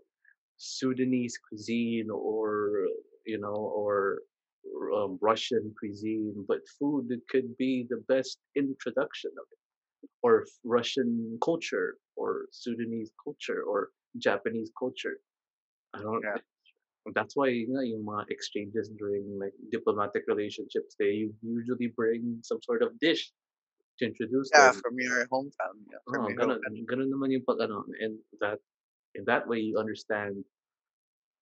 [0.56, 2.86] sudanese cuisine or
[3.26, 4.20] you know or
[4.94, 11.96] um, Russian cuisine, but food could be the best introduction of it, or Russian culture,
[12.16, 15.18] or Sudanese culture, or Japanese culture.
[15.94, 16.22] I don't.
[16.24, 16.40] Yeah.
[17.14, 22.60] That's why you know, yung mga exchanges during like diplomatic relationships, they usually bring some
[22.62, 23.32] sort of dish
[23.98, 24.80] to introduce Yeah, them.
[24.80, 25.76] from your hometown.
[25.90, 26.86] Yeah, from Oh, your ganun, hometown.
[26.86, 28.60] ganun naman yung pag ano, and that
[29.16, 30.44] in that way you understand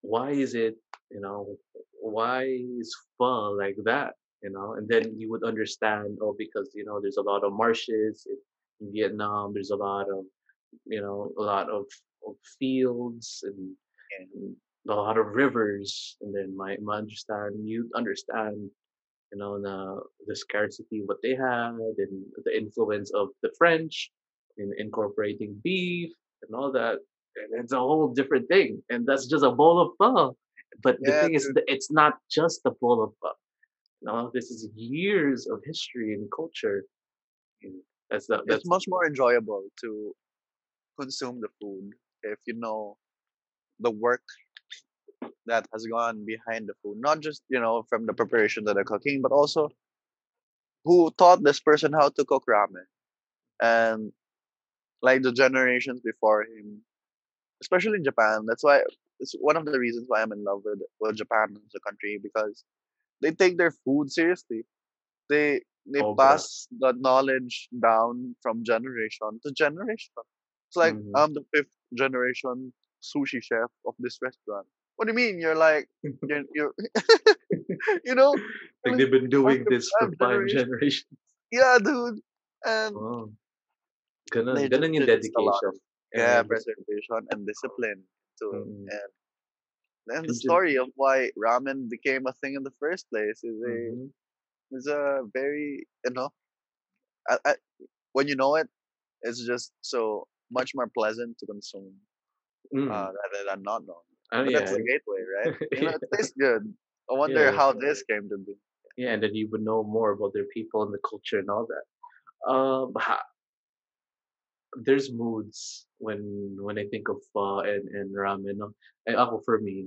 [0.03, 0.79] why is it,
[1.11, 1.59] you know,
[2.01, 2.47] why
[2.79, 7.03] is pho like that, you know, and then you would understand, oh, because you know
[7.03, 8.39] there's a lot of marshes in,
[8.95, 10.23] Vietnam, there's a lot of,
[10.87, 11.83] you know, a lot of,
[12.23, 13.75] of fields and,
[14.23, 14.55] and
[14.89, 18.71] a lot of rivers, and then my, my understand you understand
[19.33, 21.73] you know the uh, the scarcity what they had
[22.05, 24.11] and the influence of the French
[24.59, 26.11] in incorporating beef
[26.43, 26.97] and all that.
[27.37, 30.37] And it's a whole different thing, and that's just a bowl of pho.
[30.83, 31.57] But the Yeah, thing is, dude.
[31.57, 33.33] that it's not just a bowl of pho.
[34.03, 36.85] No, this is years of history and culture.
[37.63, 40.15] And That's the, It's that's much more enjoyable to
[41.01, 42.97] consume the food if you know
[43.81, 44.25] the work
[45.47, 46.99] that has gone behind the food.
[46.99, 49.71] Not just, you know, from the preparation to the cooking, but also
[50.85, 52.87] who taught this person how to cook ramen.
[53.61, 54.13] And
[55.03, 56.83] like the generations before him,
[57.63, 58.47] especially in Japan.
[58.47, 58.83] That's why
[59.21, 62.21] it's one of the reasons why I'm in love with, with Japan as a country
[62.23, 62.65] because
[63.21, 64.65] they take their food seriously.
[65.29, 66.17] They they Sobra.
[66.19, 70.13] pass the knowledge down from generation to generation.
[70.69, 71.13] It's like Mhm.
[71.15, 72.73] I'm the fifth generation
[73.03, 74.67] sushi chef of this restaurant.
[74.99, 75.39] What do you mean?
[75.39, 76.75] You're like you're, you're
[78.05, 78.35] you know
[78.85, 80.67] like they've been doing this for five generations.
[80.67, 81.19] generations.
[81.55, 82.19] yeah, dude.
[82.67, 83.31] And Oh,
[84.35, 85.73] ganun, they ganun yung just a lot dedication.
[86.19, 88.03] yeah And- preservation and discipline
[88.43, 88.67] to it.
[88.67, 88.87] Mm.
[88.99, 89.11] And
[90.11, 93.77] then the story of why ramen became a thing in the first place is a
[93.95, 94.11] Mhm.
[94.75, 96.29] is a very you know
[97.31, 97.53] I, I,
[98.19, 98.67] when you know it
[99.23, 101.95] it's just so much more pleasant to consume
[102.75, 102.91] Mm.
[102.93, 104.61] uh, rather than not knowing Oh, but yeah.
[104.61, 106.63] that's the gateway right you know it tastes good
[107.11, 107.57] i wonder Yeah.
[107.57, 108.55] how this came to be
[108.99, 111.71] Yeah, and then you would know more about their people and the culture and all
[111.71, 111.87] that.
[112.51, 113.31] Um, ha-
[114.83, 118.59] there's moods when when I think of pho and, and ramen.
[118.59, 118.75] No?
[119.07, 119.87] And ako for me,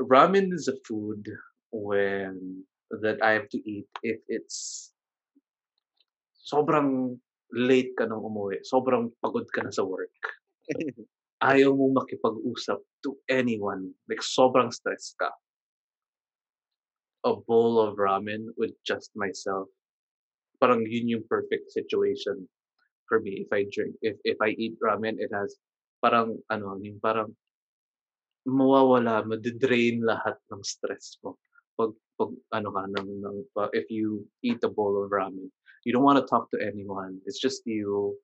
[0.00, 1.28] ramen is a food
[1.76, 2.64] when
[3.04, 4.96] that I have to eat if it's
[6.40, 7.20] sobrang
[7.52, 10.16] late ka nang umuwi, sobrang pagod ka na sa work.
[11.44, 15.28] Ayaw mong makipag-usap to anyone, like sobrang stress ka.
[17.28, 19.68] A bowl of ramen with just myself.
[20.56, 22.48] Parang yun yung perfect situation
[23.08, 25.56] for me if I drink if if I eat ramen it has
[26.02, 27.32] parang ano yung parang
[28.46, 31.38] mawawala madidrain lahat ng stress mo
[31.78, 35.50] pag pag ano ka ng, ng uh, if you eat a bowl of ramen
[35.86, 38.14] you don't want to talk to anyone it's just you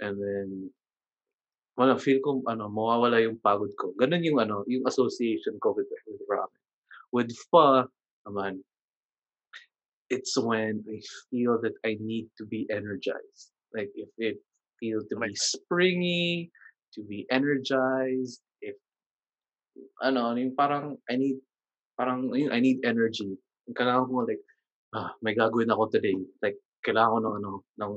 [0.00, 0.68] and then
[1.78, 5.88] wala feel ko ano mawawala yung pagod ko ganun yung ano yung association ko with,
[6.08, 6.60] with ramen
[7.12, 7.88] with pho
[8.28, 8.60] naman
[10.12, 11.00] it's when I
[11.32, 14.36] feel that I need to be energized like if it
[14.82, 16.50] feels to be springy,
[16.98, 18.74] to be energized, if
[20.02, 21.38] ano, yung parang I need
[21.94, 23.38] parang yun, I need energy.
[23.70, 24.42] Kailangan ko like
[24.98, 26.18] ah, may gagawin ako today.
[26.42, 27.94] Like kailangan ko ng ano ng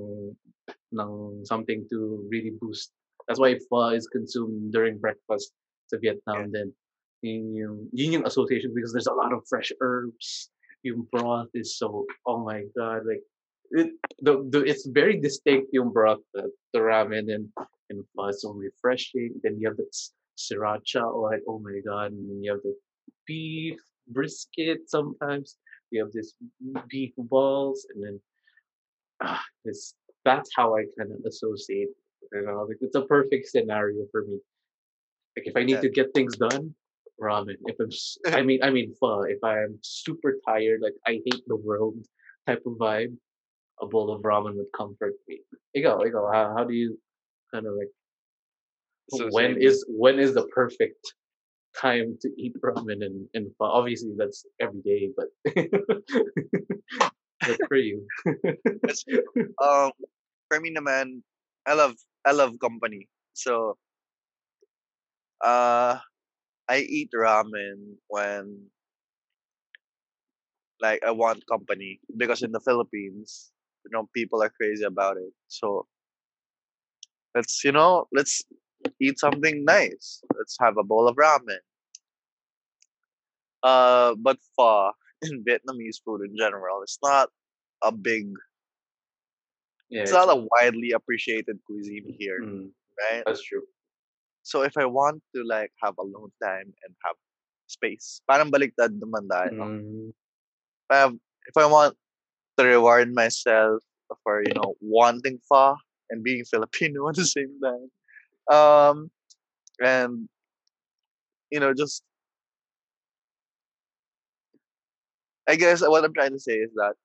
[0.93, 1.11] ng
[1.41, 2.93] something to really boost.
[3.28, 5.53] That's why pho is consumed during breakfast
[5.88, 6.73] sa Vietnam then
[7.21, 10.49] yun yung, yun yung association because there's a lot of fresh herbs.
[10.84, 13.23] Yung broth is so oh my god like
[13.71, 13.89] it,
[14.21, 17.49] the, the it's very distinct yung broth the, the ramen and
[17.89, 18.30] and pho.
[18.30, 19.34] Is so refreshing.
[19.41, 19.89] Then you have the
[20.38, 22.11] sriracha or like oh my god.
[22.13, 22.76] And then you have the
[23.26, 25.57] beef brisket sometimes.
[25.89, 26.34] You have this
[26.89, 28.21] beef balls and then
[29.21, 31.89] ah this that's how I kind of associate
[32.34, 34.39] you know like it's a perfect scenario for me
[35.38, 35.82] like if I need Yeah.
[35.82, 36.73] to get things done
[37.21, 37.91] ramen if I'm
[38.34, 41.97] I mean I mean pho if I'm super tired like I hate the world
[42.47, 43.15] type of vibe
[43.82, 45.41] a bowl of ramen would comfort me.
[45.78, 46.97] Ikaw, ikaw, how, how do you
[47.53, 47.89] kind of like
[49.09, 51.13] when Associate is when is the perfect
[51.80, 53.65] time to eat ramen and, and pho?
[53.65, 55.28] obviously that's every day, but
[57.41, 58.07] but for you.
[59.61, 59.91] Um,
[60.49, 61.21] for me naman,
[61.67, 61.95] I love
[62.26, 63.07] I love company.
[63.34, 63.78] So,
[65.41, 65.99] uh,
[66.69, 68.69] I eat ramen when
[70.82, 73.51] like I want company because in the Philippines,
[73.86, 75.34] you know, people are crazy about it.
[75.47, 75.88] So
[77.36, 78.43] let's you know let's
[79.01, 80.21] eat something nice.
[80.38, 81.61] Let's have a bowl of ramen.
[83.63, 84.91] Uh, but pho
[85.23, 87.30] in Vietnamese food in general, it's not
[87.84, 88.28] a big,
[89.89, 92.69] yeah, it's not a widely appreciated cuisine here, mm,
[92.99, 93.23] right?
[93.25, 93.63] that's true.
[94.43, 97.17] So if I want to like have alone time and have
[97.67, 99.53] space, parang baliktad naman tayo.
[99.57, 101.13] Mm, If I, have,
[101.47, 101.95] if I want
[102.57, 103.81] to reward myself
[104.23, 105.75] for you know wanting pho
[106.09, 107.89] and being Filipino at the same time,
[108.51, 108.95] um,
[109.81, 110.29] and
[111.51, 112.03] you know just
[115.47, 116.95] I guess what I'm trying to say is that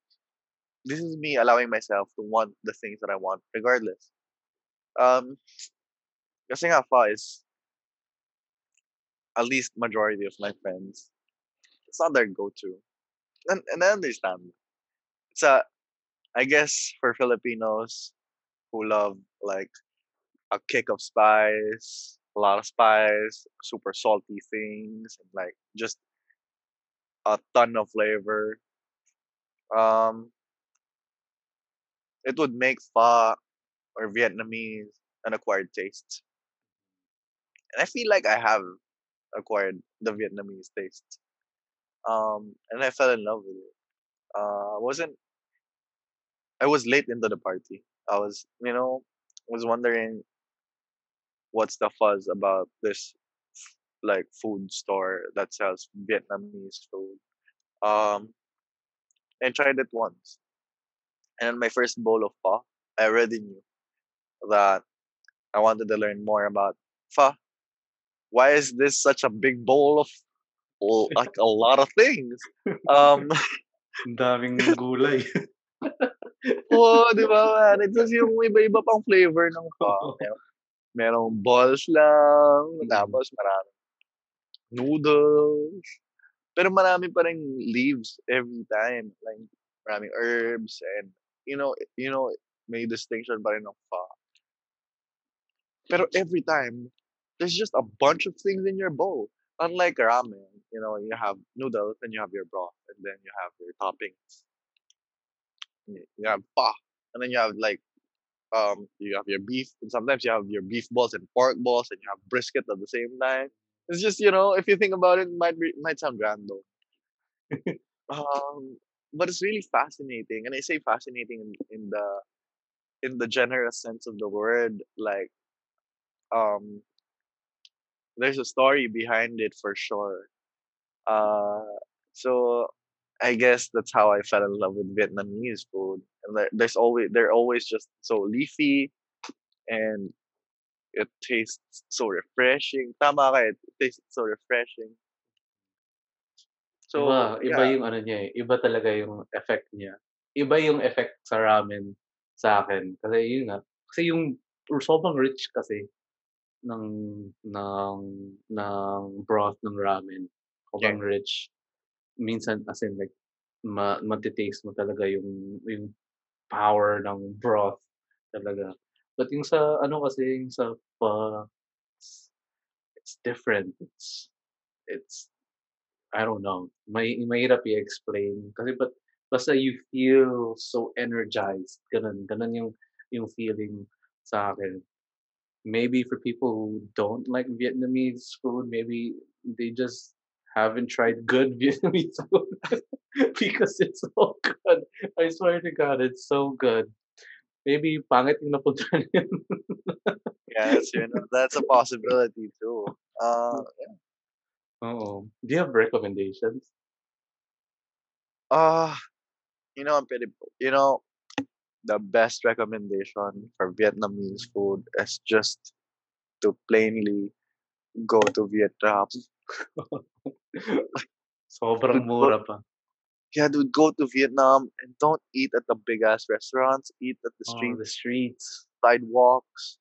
[0.85, 4.11] this is me allowing myself to want the things that I want regardless.
[4.99, 5.37] Um,
[6.51, 7.43] kasi nga pho is
[9.39, 11.11] at least majority of my friends.
[11.87, 12.75] It's not their go-to,
[13.49, 14.51] and and I understand.
[15.33, 15.63] It's a,
[16.37, 18.13] I guess for Filipinos
[18.73, 19.71] who love like
[20.53, 25.99] a kick of spice, a lot of spice, super salty things, and like just
[27.27, 28.59] a ton of flavor.
[29.77, 30.31] Um,
[32.25, 33.35] it would make pho
[33.97, 34.93] or Vietnamese
[35.27, 36.23] an acquired taste,
[37.73, 38.63] and I feel like I have
[39.37, 41.05] acquired the Vietnamese taste.
[42.09, 43.75] Um, and I fell in love with it.
[44.39, 45.17] Uh, wasn't
[46.61, 47.85] I was late into the party.
[48.09, 49.03] I was, you know,
[49.49, 50.23] was wondering
[51.53, 53.15] what's the fuzz about this
[54.03, 57.19] like food store that sells Vietnamese food.
[57.83, 58.35] Um,
[59.43, 60.40] and tried it once.
[61.41, 62.65] And my first bowl of pho,
[63.01, 63.63] I already knew
[64.53, 64.83] that
[65.55, 66.77] I wanted to learn more about
[67.11, 67.33] pho.
[68.31, 70.09] Why is this such a big bowl of
[71.17, 72.39] like a lot of things?
[72.89, 73.29] Um,
[74.17, 75.25] daming gulay.
[76.73, 77.41] Oo, di ba,
[77.77, 77.85] man?
[77.85, 80.17] It's just yung iba-iba pang flavor ng pho.
[80.21, 80.41] Merong,
[80.97, 82.89] merong balls lang, Mm.
[82.89, 83.77] tapos maraming
[84.73, 85.85] noodles.
[86.57, 89.13] Pero marami pa rin leaves every time.
[89.23, 89.45] Like,
[89.87, 91.13] maraming herbs and,
[91.51, 92.31] you know, you know,
[92.71, 94.03] may distinction pa rin ng pho.
[95.91, 96.91] Pero every time,
[97.39, 99.29] there's just a bunch of things in your bowl.
[99.61, 103.33] Unlike ramen, you know, you have noodles, then you have your broth, and then you
[103.43, 104.45] have your toppings.
[105.87, 106.73] You you have pa,
[107.15, 107.81] and then you have like
[108.57, 111.89] um you have your beef, and sometimes you have your beef balls and pork balls,
[111.91, 113.49] and you have brisket at the same time.
[113.89, 116.61] It's just you know, if you think about it, it might be, might sound random.
[118.11, 118.77] Um,
[119.13, 121.41] but it's really fascinating, and I say fascinating
[121.71, 122.07] in, in the
[123.03, 124.83] in the generous sense of the word.
[124.99, 125.31] Like
[126.35, 126.83] um,
[128.17, 130.27] there's a story behind it for sure.
[131.07, 131.65] Uh,
[132.13, 132.67] so
[133.23, 136.03] I guess that's how I fell in love with Vietnamese food.
[136.27, 138.91] And there, there's always they're always just so leafy,
[139.69, 140.11] and
[140.95, 142.95] it tastes so refreshing.
[143.01, 144.91] Tama it tastes so refreshing.
[146.91, 149.95] So Iba, iba yeah, yung ano niya, eh, iba talaga yung effect niya.
[150.35, 151.95] Iba yung effect sa ramen
[152.35, 153.63] sa akin kasi yun nga,
[153.95, 154.35] kasi yung
[154.83, 155.87] sobrang rich kasi
[156.67, 156.85] ng
[157.47, 157.99] ng
[158.51, 160.27] ng broth ng ramen.
[160.27, 161.47] yeah, Sobrang rich.
[162.19, 163.15] Minsan as in like
[163.63, 165.95] ma mate-taste mo talaga yung yung
[166.51, 167.79] power ng broth
[168.35, 168.75] talaga.
[169.15, 170.75] But yung sa ano kasi yung sa
[171.95, 172.31] it's
[172.99, 173.79] it's different.
[173.79, 174.27] It's
[174.91, 175.31] it's
[176.15, 176.71] I don't know.
[176.89, 178.91] May mahirap i-explain kasi but
[179.31, 181.79] basta you feel so energized.
[181.95, 182.71] Ganun, ganun yung
[183.15, 183.87] yung feeling
[184.27, 184.83] sa akin.
[185.63, 190.15] Maybe for people who don't like Vietnamese food, maybe they just
[190.57, 192.51] haven't tried good Vietnamese food
[193.39, 194.83] because it's so good.
[195.19, 196.91] I swear to God, it's so good.
[197.67, 199.29] Maybe pangit yung napuntahan yun.
[200.57, 200.75] yeah.
[200.75, 202.89] That's you know that's a possibility too.
[203.21, 203.61] Uh,
[204.81, 205.29] Oo.
[205.45, 206.65] Do you have recommendations?
[208.51, 208.95] uh
[209.77, 210.27] you know, I'm pretty,
[210.59, 211.03] you know,
[211.85, 215.73] the best recommendation for Vietnamese food is just
[216.43, 217.31] to plainly
[218.07, 219.07] go to Vietnam.
[221.51, 222.59] Sobrang mura pa.
[223.35, 226.91] yeah, dude, go to Vietnam and don't eat at the big ass restaurants.
[227.01, 228.67] Eat at the Oh, the streets.
[228.85, 229.79] sidewalks,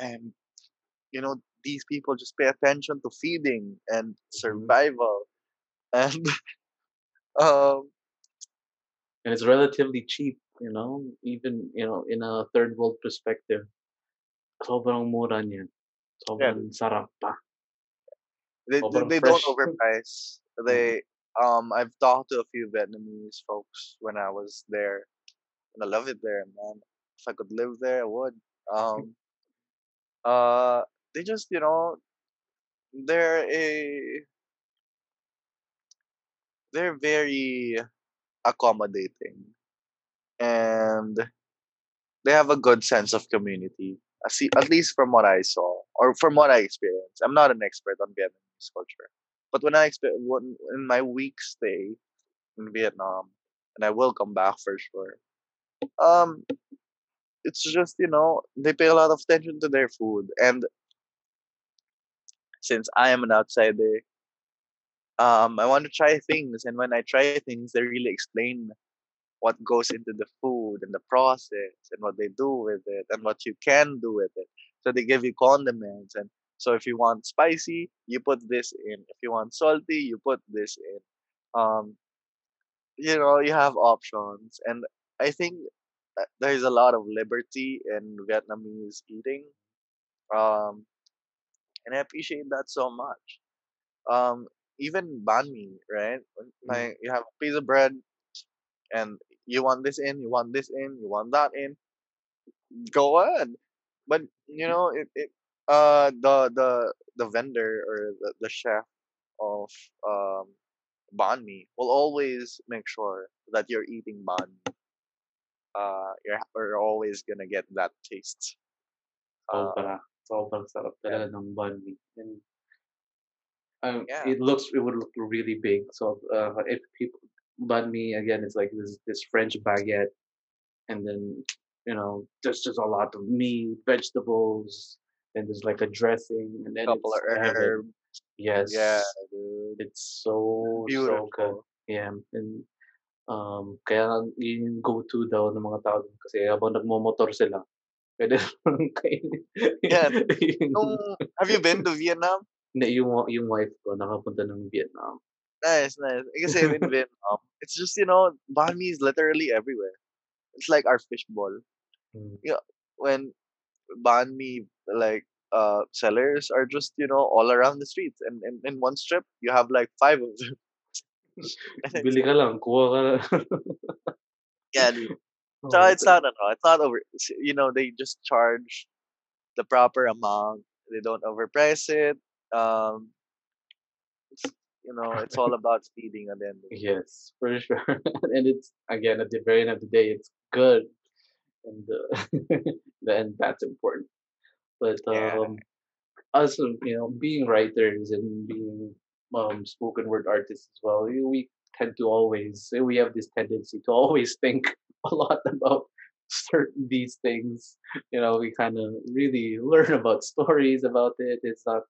[0.00, 0.32] and
[1.12, 4.72] you know these people just pay attention to feeding and Mhm.
[4.72, 5.16] survival,
[5.92, 6.26] and
[7.40, 7.90] um,
[9.24, 13.68] And it's relatively cheap, you know, even, you know, in a third world perspective.
[14.66, 15.64] Sobrang mura niya.
[16.38, 17.32] yeah, sarap pa.
[18.70, 20.38] they they, Sobrang they don't overprice.
[20.68, 20.96] Mhm.
[20.96, 21.02] They
[21.42, 25.06] um, I've talked to a few Vietnamese folks when I was there,
[25.74, 26.80] and I love it there, man.
[27.18, 28.34] If I could live there, I would.
[28.74, 29.16] Um,
[30.24, 30.82] uh,
[31.18, 31.96] they just you know
[32.92, 34.22] they're a
[36.72, 37.76] they're very
[38.44, 39.38] accommodating
[40.38, 41.18] and
[42.24, 43.98] they have a good sense of community.
[44.56, 47.22] At least from what I saw or from what I experienced.
[47.24, 49.10] I'm not an expert on Vietnamese culture,
[49.52, 51.96] but when I exper- when, in my week stay
[52.58, 53.30] in Vietnam,
[53.76, 55.16] and I will come back for sure.
[56.00, 56.44] Um,
[57.44, 60.64] it's just you know they pay a lot of attention to their food, and
[62.60, 64.02] since I am an outsider,
[65.18, 68.70] um, I want to try things, and when I try things, they really explain
[69.40, 73.22] what goes into the food and the process and what they do with it and
[73.22, 74.48] what you can do with it.
[74.82, 76.28] So they give you condiments and
[76.60, 78.94] so if you want spicy, you put this in.
[78.94, 81.60] If you want salty, you put this in.
[81.60, 81.94] Um,
[82.96, 84.84] you know, you have options and
[85.20, 85.54] I think
[86.40, 89.44] there's a lot of liberty in Vietnamese eating.
[90.36, 90.84] Um,
[91.88, 93.40] and I appreciate that so much.
[94.10, 94.46] Um,
[94.78, 96.20] even banh mi, right?
[96.36, 96.68] Mm.
[96.68, 97.96] Like you have a piece of bread
[98.92, 99.16] and
[99.46, 101.76] you want this in, you want this in, you want that in,
[102.92, 103.48] go ahead.
[104.06, 105.30] But you know, it, it
[105.68, 108.84] uh the the the vendor or the, the chef
[109.40, 109.70] of
[110.06, 110.48] um
[111.16, 114.72] banh mi will always make sure that you're eating banh mi.
[115.74, 118.56] Uh, you're, you're always gonna get that taste.
[119.52, 119.96] Uh,
[120.28, 120.60] Sobra.
[120.60, 121.96] Sobrang sarap yeah, talaga ng.
[122.16, 122.32] And
[123.82, 125.82] um, yeah, it looks, it would look really big.
[125.92, 127.20] So uh, if people,
[127.64, 130.12] banh mi again, it's like this this French baguette,
[130.88, 131.44] and then
[131.86, 134.98] you know there's just a lot of meat, vegetables,
[135.34, 137.88] and there's like a dressing, and then couple of herbs.
[138.36, 140.86] Yeah, Yes, dude, it's so so good.
[140.86, 141.66] beautiful.
[141.88, 142.62] Yeah, and
[143.28, 147.62] um, kaya yun yung go-to daw ng mga tao kasi habang nagmomotor sila,
[148.18, 148.36] pwede
[148.98, 149.42] kainin.
[149.82, 150.10] Yeah.
[150.68, 150.98] Nung,
[151.38, 152.42] have you been to Vietnam?
[152.74, 155.22] Hindi, yung, yung wife ko nakapunta ng Vietnam.
[155.64, 156.26] Nice, nice.
[156.34, 159.94] Eh, Kasi in Vietnam, it's just you know, banh mi is literally everywhere.
[160.54, 161.62] It's like our fishball.
[162.14, 162.38] Mm.
[162.42, 162.64] You know,
[162.98, 163.32] when
[164.04, 168.60] banh mi like uh sellers are just you know all around the streets, and in,
[168.64, 170.54] in one strip you have like five of them.
[172.02, 173.22] Bili ka lang, kuha ka lang.
[174.74, 175.14] yeah, dude.
[175.66, 177.00] So Oh, it's not ano, it's not over.
[177.40, 178.86] You know, they just charge
[179.56, 180.62] the proper amount.
[180.90, 182.16] They don't overprice it.
[182.56, 183.10] Um,
[184.84, 186.82] you know, it's all about speeding at the end of the day.
[186.82, 187.82] Yes, for sure.
[188.22, 190.84] and it's again at the very end of the day, it's good,
[191.64, 192.24] and uh,
[193.02, 194.08] then that's important.
[194.80, 195.38] But Yeah.
[195.38, 195.56] um,
[196.34, 198.94] us, you know, being writers and being
[199.34, 203.78] um spoken word artists as well, we, we tend to always we have this tendency
[203.84, 204.64] to always think
[205.10, 205.84] a lot about
[206.28, 207.76] certain these things.
[208.10, 211.40] You know, we kind of really learn about stories about it.
[211.42, 211.82] It's not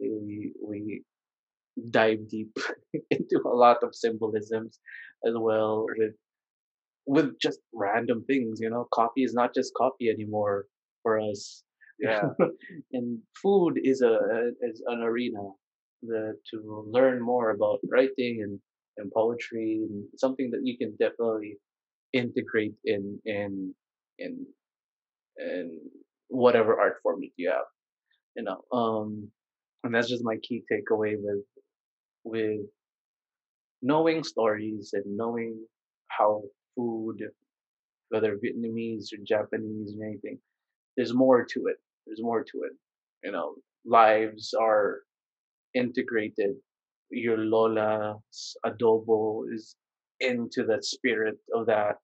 [0.00, 1.02] we we
[1.90, 2.56] dive deep
[3.10, 4.78] into a lot of symbolisms
[5.26, 6.14] as well with
[7.06, 10.66] with just random things you know coffee is not just coffee anymore
[11.02, 11.64] for us
[11.98, 12.30] Yeah,
[12.92, 14.14] and food is a
[14.60, 15.42] is an arena
[16.02, 18.60] the, to learn more about writing and
[18.98, 21.58] and poetry and something that you can definitely
[22.12, 23.74] integrate in in
[24.18, 24.46] in
[25.38, 25.80] in
[26.28, 27.66] whatever art form that you have
[28.36, 29.28] you know um
[29.84, 31.44] and that's just my key takeaway with
[32.24, 32.60] with
[33.82, 35.58] knowing stories and knowing
[36.08, 36.42] how
[36.76, 37.18] food
[38.10, 40.38] whether vietnamese or japanese or anything
[40.96, 42.72] there's more to it there's more to it
[43.24, 43.54] you know
[43.84, 45.00] lives are
[45.74, 46.54] integrated.
[47.10, 49.76] Your lola's adobo is
[50.22, 51.96] into the spirit of that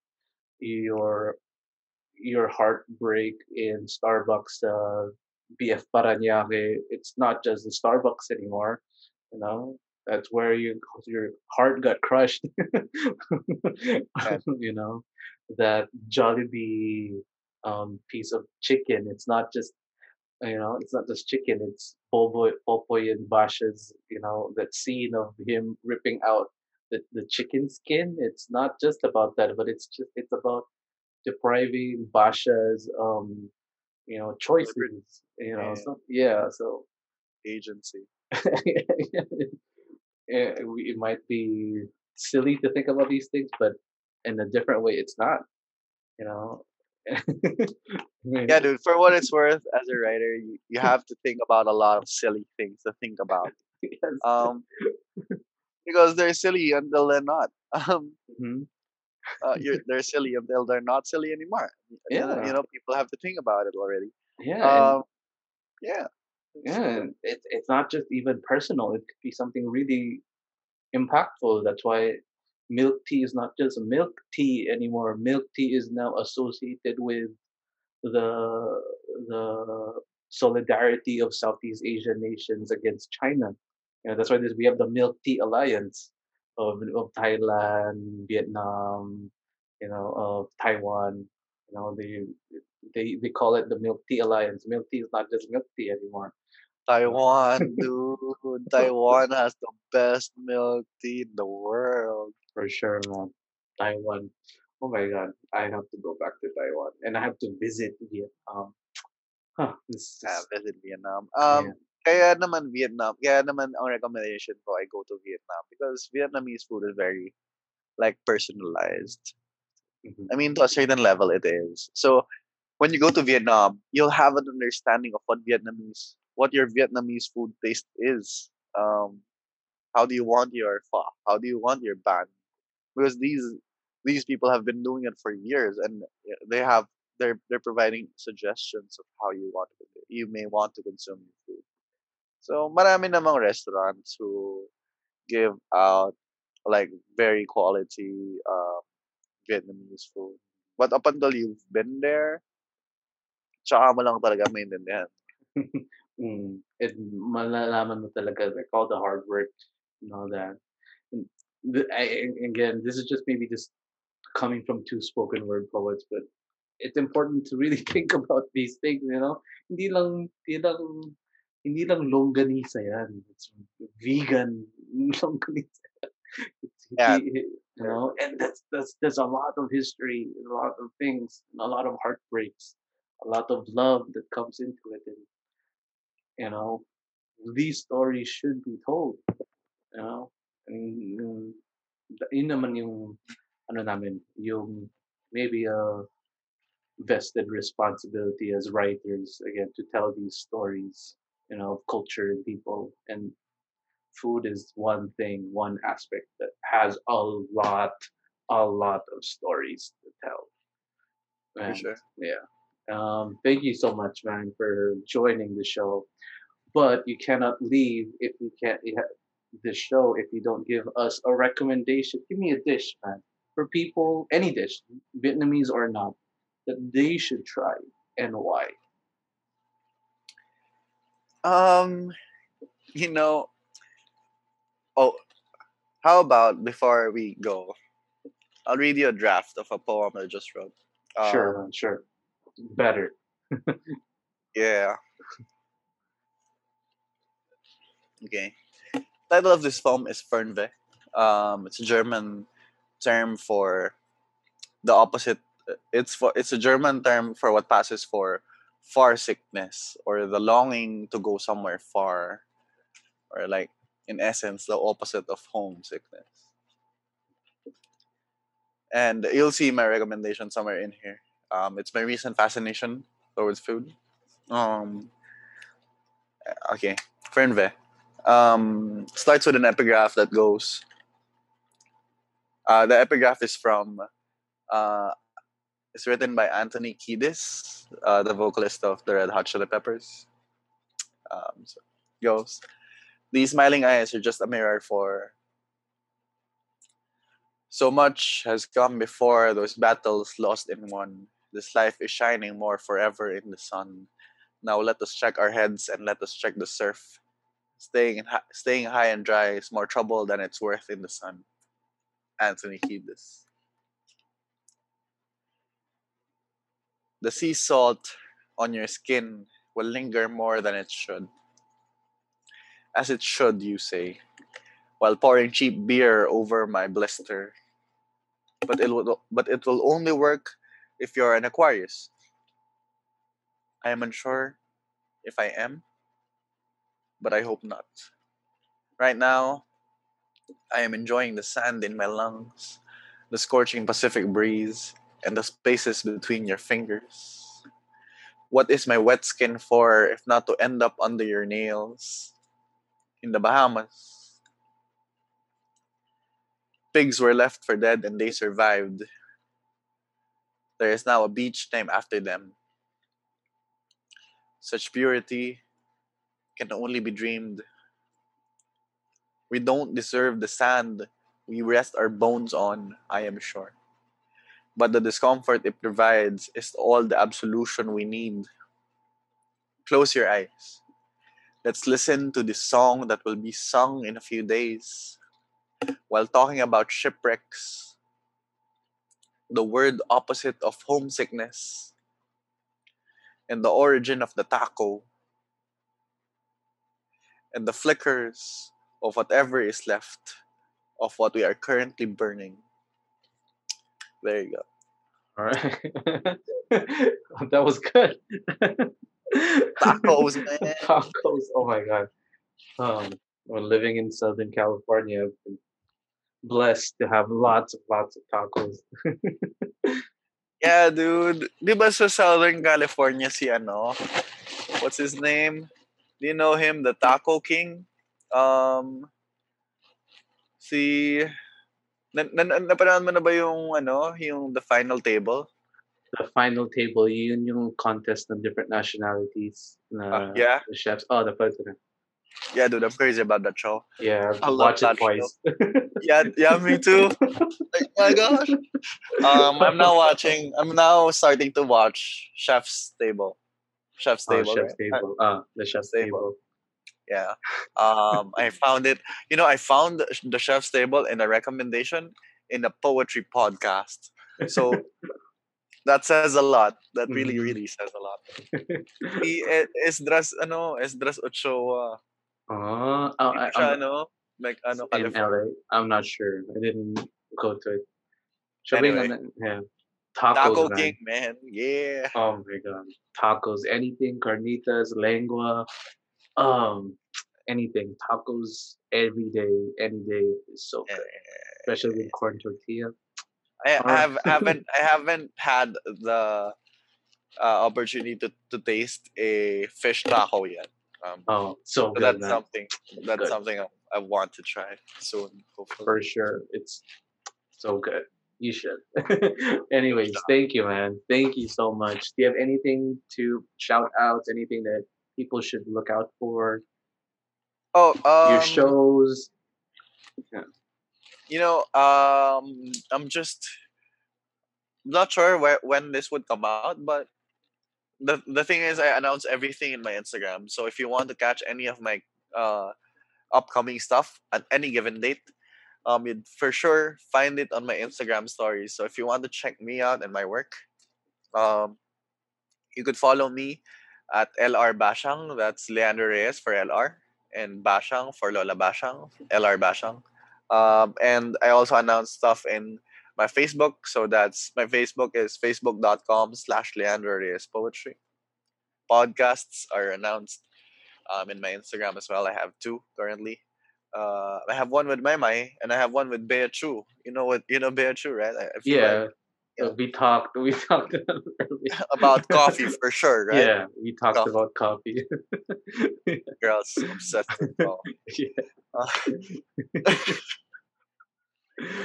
[0.61, 1.37] your
[2.21, 5.11] your heartbreak in Starbucks uh,
[5.63, 8.81] BF Paranaque, it's not just the Starbucks anymore.
[9.33, 12.45] You know, that's where you, your heart got crushed.
[13.83, 15.03] you know,
[15.59, 17.11] that Jollibee
[17.65, 19.07] um, piece of chicken.
[19.11, 19.73] It's not just
[20.43, 21.59] you know, it's not just chicken.
[21.63, 23.93] It's Popoy, Popoy and Basha's.
[24.11, 26.47] You know, that scene of him ripping out
[26.91, 28.17] the, the chicken skin.
[28.19, 30.65] It's not just about that, but it's just it's about
[31.25, 33.51] depriving Basha's um
[34.07, 35.23] you know choices.
[35.39, 35.75] You know, Yeah.
[35.75, 36.85] so yeah, so
[37.47, 38.05] agency.
[40.29, 41.83] we- it might be
[42.17, 43.73] silly to think about these things, but
[44.25, 45.41] in a different way, it's not.
[46.19, 46.65] You know.
[48.25, 48.81] Yeah, dude.
[48.83, 51.97] For what it's worth, as a writer, you, you have to think about a lot
[51.99, 53.53] of silly things to think about.
[53.81, 54.01] Yes.
[54.25, 54.65] Um,
[55.89, 57.51] because they're silly until they're not.
[57.89, 58.05] Um,
[58.41, 58.67] Mhm.
[59.47, 59.57] uh,
[59.89, 61.71] they're silly until they're not silly anymore.
[62.11, 62.47] You know, Yeah.
[62.47, 64.11] you know, people have to think about it already.
[64.51, 64.65] Yeah.
[64.69, 65.03] Um,
[65.83, 66.07] yeah.
[66.65, 68.87] Yeah, it's it's not just even personal.
[68.97, 70.05] It could be something really
[70.99, 71.65] impactful.
[71.65, 72.01] That's why
[72.71, 75.17] milk tea is not just milk tea anymore.
[75.31, 77.31] Milk tea is now associated with
[78.03, 78.29] the
[79.29, 79.45] the
[80.31, 83.49] solidarity of Southeast Asian nations against China.
[84.05, 86.11] You know, that's why we have the Milk Tea Alliance
[86.57, 89.31] of, of Thailand, Vietnam,
[89.81, 91.27] you know, of Taiwan.
[91.71, 92.25] You know, they
[92.95, 94.65] they they call it the Milk Tea Alliance.
[94.67, 96.33] Milk tea is not just milk tea anymore.
[96.89, 98.19] Taiwan, dude.
[98.71, 102.33] Taiwan has the best milk tea in the world.
[102.55, 103.31] For sure, man.
[103.79, 104.31] Taiwan.
[104.81, 107.95] Oh my God, I have to go back to Taiwan, and I have to visit
[108.01, 108.75] Vietnam.
[109.59, 111.29] Huh, this Yeah, visit Vietnam.
[111.37, 111.59] yeah.
[111.59, 111.73] Um,
[112.09, 116.89] Kaya naman Vietnam, kaya naman ang recommendation ko I go to Vietnam because Vietnamese food
[116.89, 117.37] is very
[118.01, 119.37] like personalized.
[120.07, 120.29] Mhm.
[120.33, 121.91] I mean, to a certain level, it is.
[121.93, 122.27] So
[122.79, 127.29] when you go to Vietnam, you'll have an understanding of what Vietnamese, what your Vietnamese
[127.33, 128.51] food taste is.
[128.79, 129.23] Um,
[129.95, 131.05] how do you want your pho?
[131.27, 132.27] How do you want your ban?
[132.97, 133.45] Because these
[134.05, 136.87] these people have been doing it for years, and uh, they have
[137.19, 141.39] they're they're providing suggestions of how you want to, you may want to consume your
[141.47, 141.58] food.
[142.49, 144.65] So marami namang restaurants who
[145.29, 146.17] give out
[146.65, 148.81] like very quality um,
[149.45, 150.41] Vietnamese food.
[150.81, 152.41] But up until you've been there,
[153.69, 155.09] tsaka mo lang talaga maintindihan.
[156.19, 159.55] Mm, it malalaman mo talaga like all the hard work
[160.03, 160.59] and all that.
[161.15, 161.31] And
[161.95, 163.71] I- again, this is just maybe just
[164.35, 166.27] coming from two spoken word poets, but
[166.83, 169.39] it's important to really think about these things, you know?
[169.71, 171.15] Hindi lang, hindi lang,
[171.69, 173.21] hindi lang longganisa yan.
[173.29, 173.53] It's
[174.01, 174.65] vegan
[174.97, 175.85] longganisa.
[176.65, 177.21] It's, Yeah.
[177.21, 177.45] you
[177.77, 181.85] know, and that's, that's, there's a lot of history, a lot of things, a lot
[181.85, 182.81] of heartbreaks,
[183.25, 185.05] a lot of love that comes into it.
[185.05, 185.21] And,
[186.41, 186.81] you know,
[187.53, 189.21] these stories should be told,
[189.93, 190.33] you know?
[190.69, 191.41] And um, yung,
[192.33, 193.21] yun naman yung,
[193.69, 194.89] ano namin, yung
[195.29, 196.09] maybe a
[197.05, 201.18] vested responsibility as writers again to tell these stories,
[201.51, 202.93] you know, culture and people.
[203.09, 203.31] And
[204.21, 207.93] food is one thing, one aspect that has a lot,
[208.51, 211.65] a lot of stories to tell.
[211.67, 211.97] And sure.
[212.19, 212.45] yeah.
[212.91, 216.07] Um, thank you so much, man, for joining the show.
[216.75, 218.95] But you cannot leave if you can't you
[219.63, 222.21] the show if you don't give us a recommendation.
[222.29, 223.23] Give me a dish, man,
[223.55, 224.83] for people, any dish,
[225.25, 226.13] Vietnamese or not,
[226.67, 227.75] that they should try
[228.19, 228.67] and why.
[231.49, 232.13] Um,
[232.93, 233.49] you know,
[234.97, 235.15] oh,
[236.05, 237.73] how about before we go,
[238.67, 240.73] I'll read you a draft of a poem I just wrote.
[241.31, 242.03] sure, Um, man, sure.
[242.77, 243.15] Better.
[244.55, 244.97] yeah.
[248.25, 248.53] Okay.
[249.31, 250.69] Title of this poem is Fernweh.
[251.15, 252.47] Um, it's a German
[253.01, 253.95] term for
[254.85, 255.39] the opposite.
[255.93, 258.43] It's for it's a German term for what passes for
[258.89, 262.41] far sickness or the longing to go somewhere far,
[263.31, 263.71] or like
[264.09, 266.25] in essence the opposite of homesickness.
[268.93, 271.21] And you'll see my recommendation somewhere in here.
[271.51, 273.05] Um, it's my recent fascination
[273.37, 273.93] towards food.
[274.51, 275.11] Um,
[276.73, 276.97] okay,
[277.31, 277.73] Fernweh.
[278.25, 280.81] Um, starts with an epigraph that goes.
[282.67, 284.01] Uh, the epigraph is from.
[284.73, 285.11] Uh,
[285.99, 290.29] it's written by Anthony Kiedis, uh, the vocalist of the Red Hot Chili Peppers.
[291.29, 291.81] Um, so
[292.23, 292.61] goes.
[293.33, 295.35] These smiling eyes are just a mirror for.
[297.69, 301.27] So much has come before those battles lost in one.
[301.53, 304.07] This life is shining more forever in the sun.
[304.63, 307.03] Now let us check our heads and let us check the surf.
[307.79, 308.23] Staying
[308.53, 311.43] staying high and dry is more trouble than it's worth in the sun.
[312.39, 313.48] Anthony Kiedis.
[317.21, 318.15] The sea salt
[318.59, 321.27] on your skin will linger more than it should.
[322.97, 324.19] As it should, you say,
[324.99, 327.55] while pouring cheap beer over my blister.
[328.67, 330.51] But it will, but it will only work
[330.99, 332.11] if you're an Aquarius.
[333.85, 334.59] I am unsure
[335.23, 335.83] if I am,
[337.23, 337.87] but I hope not.
[338.99, 339.65] Right now,
[340.75, 342.81] I am enjoying the sand in my lungs,
[343.31, 344.95] the scorching Pacific breeze,
[345.29, 347.45] and the spaces between your fingers.
[348.49, 352.33] What is my wet skin for if not to end up under your nails?
[353.23, 354.41] In the Bahamas,
[356.95, 359.05] pigs were left for dead and they survived.
[360.81, 362.57] There is now a beach named after them.
[364.61, 365.61] Such purity
[366.57, 367.61] can only be dreamed.
[369.51, 371.07] We don't deserve the sand
[371.47, 373.78] we rest our bones on, I am sure.
[374.79, 378.47] But the discomfort it provides is all the absolution we need.
[379.89, 380.83] Close your eyes.
[381.65, 385.19] Let's listen to this song that will be sung in a few days.
[386.07, 387.97] While talking about shipwrecks,
[389.51, 391.93] the word opposite of homesickness,
[393.49, 395.03] and the origin of the taco,
[397.53, 398.71] and the flickers
[399.03, 400.37] of whatever is left
[401.01, 402.59] of what we are currently burning.
[404.23, 404.63] There you go.
[405.39, 405.79] All right.
[407.51, 408.17] that was good.
[409.83, 410.75] Tacos, man.
[410.83, 411.45] Tacos.
[411.55, 412.09] Oh my god.
[412.79, 413.13] Um,
[413.47, 415.59] when living in Southern California, I've been
[416.43, 418.77] blessed to have lots of lots of tacos.
[420.59, 421.47] Yeah, dude.
[421.63, 423.95] Di ba sa Southern California si ano?
[424.83, 425.71] What's his name?
[426.19, 426.83] Do you know him?
[426.83, 427.87] The Taco King?
[428.35, 429.07] Um,
[430.59, 431.23] si...
[432.15, 435.49] Na, na, na, napanood mo na ba yung ano, yung The Final Table?
[436.17, 439.77] The final table, yun yung contest ng different nationalities.
[439.93, 440.65] Na yeah?
[440.65, 441.05] The chefs.
[441.13, 441.77] Oh, the first one.
[442.57, 443.85] Yeah, dude, I'm crazy about that show.
[444.01, 445.37] Yeah, I I've watched it twice.
[446.01, 447.11] Yeah, yeah, me too.
[447.21, 448.49] Like, my gosh.
[449.21, 450.53] Um, I'm now watching.
[450.57, 453.37] I'm now starting to watch Chef's Table.
[453.99, 454.55] Chef's Oh, Table.
[454.55, 454.89] chef's right?
[454.95, 455.17] table.
[455.21, 456.07] Ah, the chef's Table.
[456.07, 456.33] table.
[457.11, 457.35] Yeah.
[457.77, 459.01] Um, I found it.
[459.31, 462.13] You know, I found the Chef's Table in a recommendation
[462.51, 464.11] in a poetry podcast.
[464.49, 464.73] So
[465.87, 466.77] that says a lot.
[466.95, 467.43] That really, Mhm.
[467.43, 468.21] really says a lot.
[469.23, 471.99] Si E- Esdras, ano, Esdras Ochoa.
[472.51, 474.07] Ah, oh, I, siya, I'm, ano,
[474.41, 475.13] like, ano, in.
[475.13, 475.53] LA.
[475.73, 476.41] I'm not sure.
[476.57, 476.97] I didn't
[477.41, 477.85] go to it.
[478.73, 479.09] Anyway.
[479.41, 479.61] yeah.
[480.17, 480.77] Tacos, Taco man.
[480.79, 481.35] King, man.
[481.47, 482.09] Yeah.
[482.17, 482.85] Oh my god.
[483.17, 485.65] Tacos, anything, carnitas, lengua,
[486.39, 486.97] um,
[487.49, 487.95] anything.
[488.11, 490.99] Tacos every day, any day is so good.
[491.61, 492.91] Especially with corn tortilla.
[493.67, 496.53] I, I have haven't I haven't had the
[497.41, 500.69] uh, opportunity to, to taste a fish taco yet.
[501.05, 502.31] Um, Oh, so so good, that's man.
[502.31, 502.67] something
[503.05, 503.29] that's Good.
[503.29, 505.31] something I, I want to try soon.
[505.57, 505.85] Hopefully.
[505.85, 506.43] For sure.
[506.53, 506.83] It's
[507.57, 508.03] so good.
[508.41, 508.79] You should.
[509.73, 510.99] Anyways, thank you, man.
[511.09, 512.01] Thank you so much.
[512.17, 514.23] Do you have anything to shout out?
[514.31, 514.85] Anything that
[515.19, 516.63] people should look out for?
[517.75, 519.31] Oh, um, Your shows?
[520.33, 520.47] Yeah.
[521.29, 522.47] you know, um,
[522.95, 523.47] I'm just
[524.87, 527.11] not sure where when this would come out, but
[528.01, 530.49] the the thing is, I announce everything in my Instagram.
[530.49, 532.01] So if you want to catch any of my
[532.35, 532.71] uh
[533.35, 535.21] upcoming stuff at any given date,
[535.85, 538.75] um, you'd for sure find it on my Instagram stories.
[538.75, 540.53] So if you want to check me out and my work,
[541.35, 541.77] um,
[542.77, 543.61] you could follow me
[544.15, 545.37] at LR Bashang.
[545.37, 546.95] That's Leandro Reyes for LR
[547.35, 549.11] and Bashang for Lola Bashang.
[549.31, 550.03] LR Bashang.
[550.51, 552.79] Um, and I also announce stuff in
[553.17, 553.75] my Facebook.
[553.85, 557.97] So that's my Facebook is facebook.com slash Leandro Reyes Poetry.
[558.91, 560.41] Podcasts are announced
[561.15, 562.27] um, in my Instagram as well.
[562.27, 563.41] I have two currently.
[563.97, 566.83] Uh, I have one with Mai and I have one with Bea Chu.
[567.05, 567.43] You know what?
[567.49, 568.35] You know Bea Chu, right?
[568.39, 568.93] I, I Yeah.
[569.05, 569.11] like
[569.59, 569.69] yeah.
[569.77, 570.95] We talked we talked
[571.93, 573.45] about coffee for sure, right?
[573.45, 574.31] Yeah, we talked Coffee.
[574.31, 575.05] about coffee.
[576.43, 577.99] Girls obsessed with coffee.
[578.19, 579.95] yeah.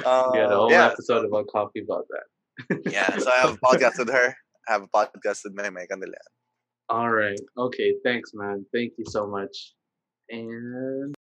[0.06, 2.82] Uh, we had a whole yeah, episode about coffee about that.
[2.92, 4.36] yeah, so I have a podcast with her.
[4.68, 6.14] I have a podcast with Mai Candelaria.
[6.90, 7.40] All right.
[7.58, 7.96] Okay.
[8.04, 8.66] Thanks, man.
[8.74, 9.74] Thank you so much.
[10.30, 11.16] And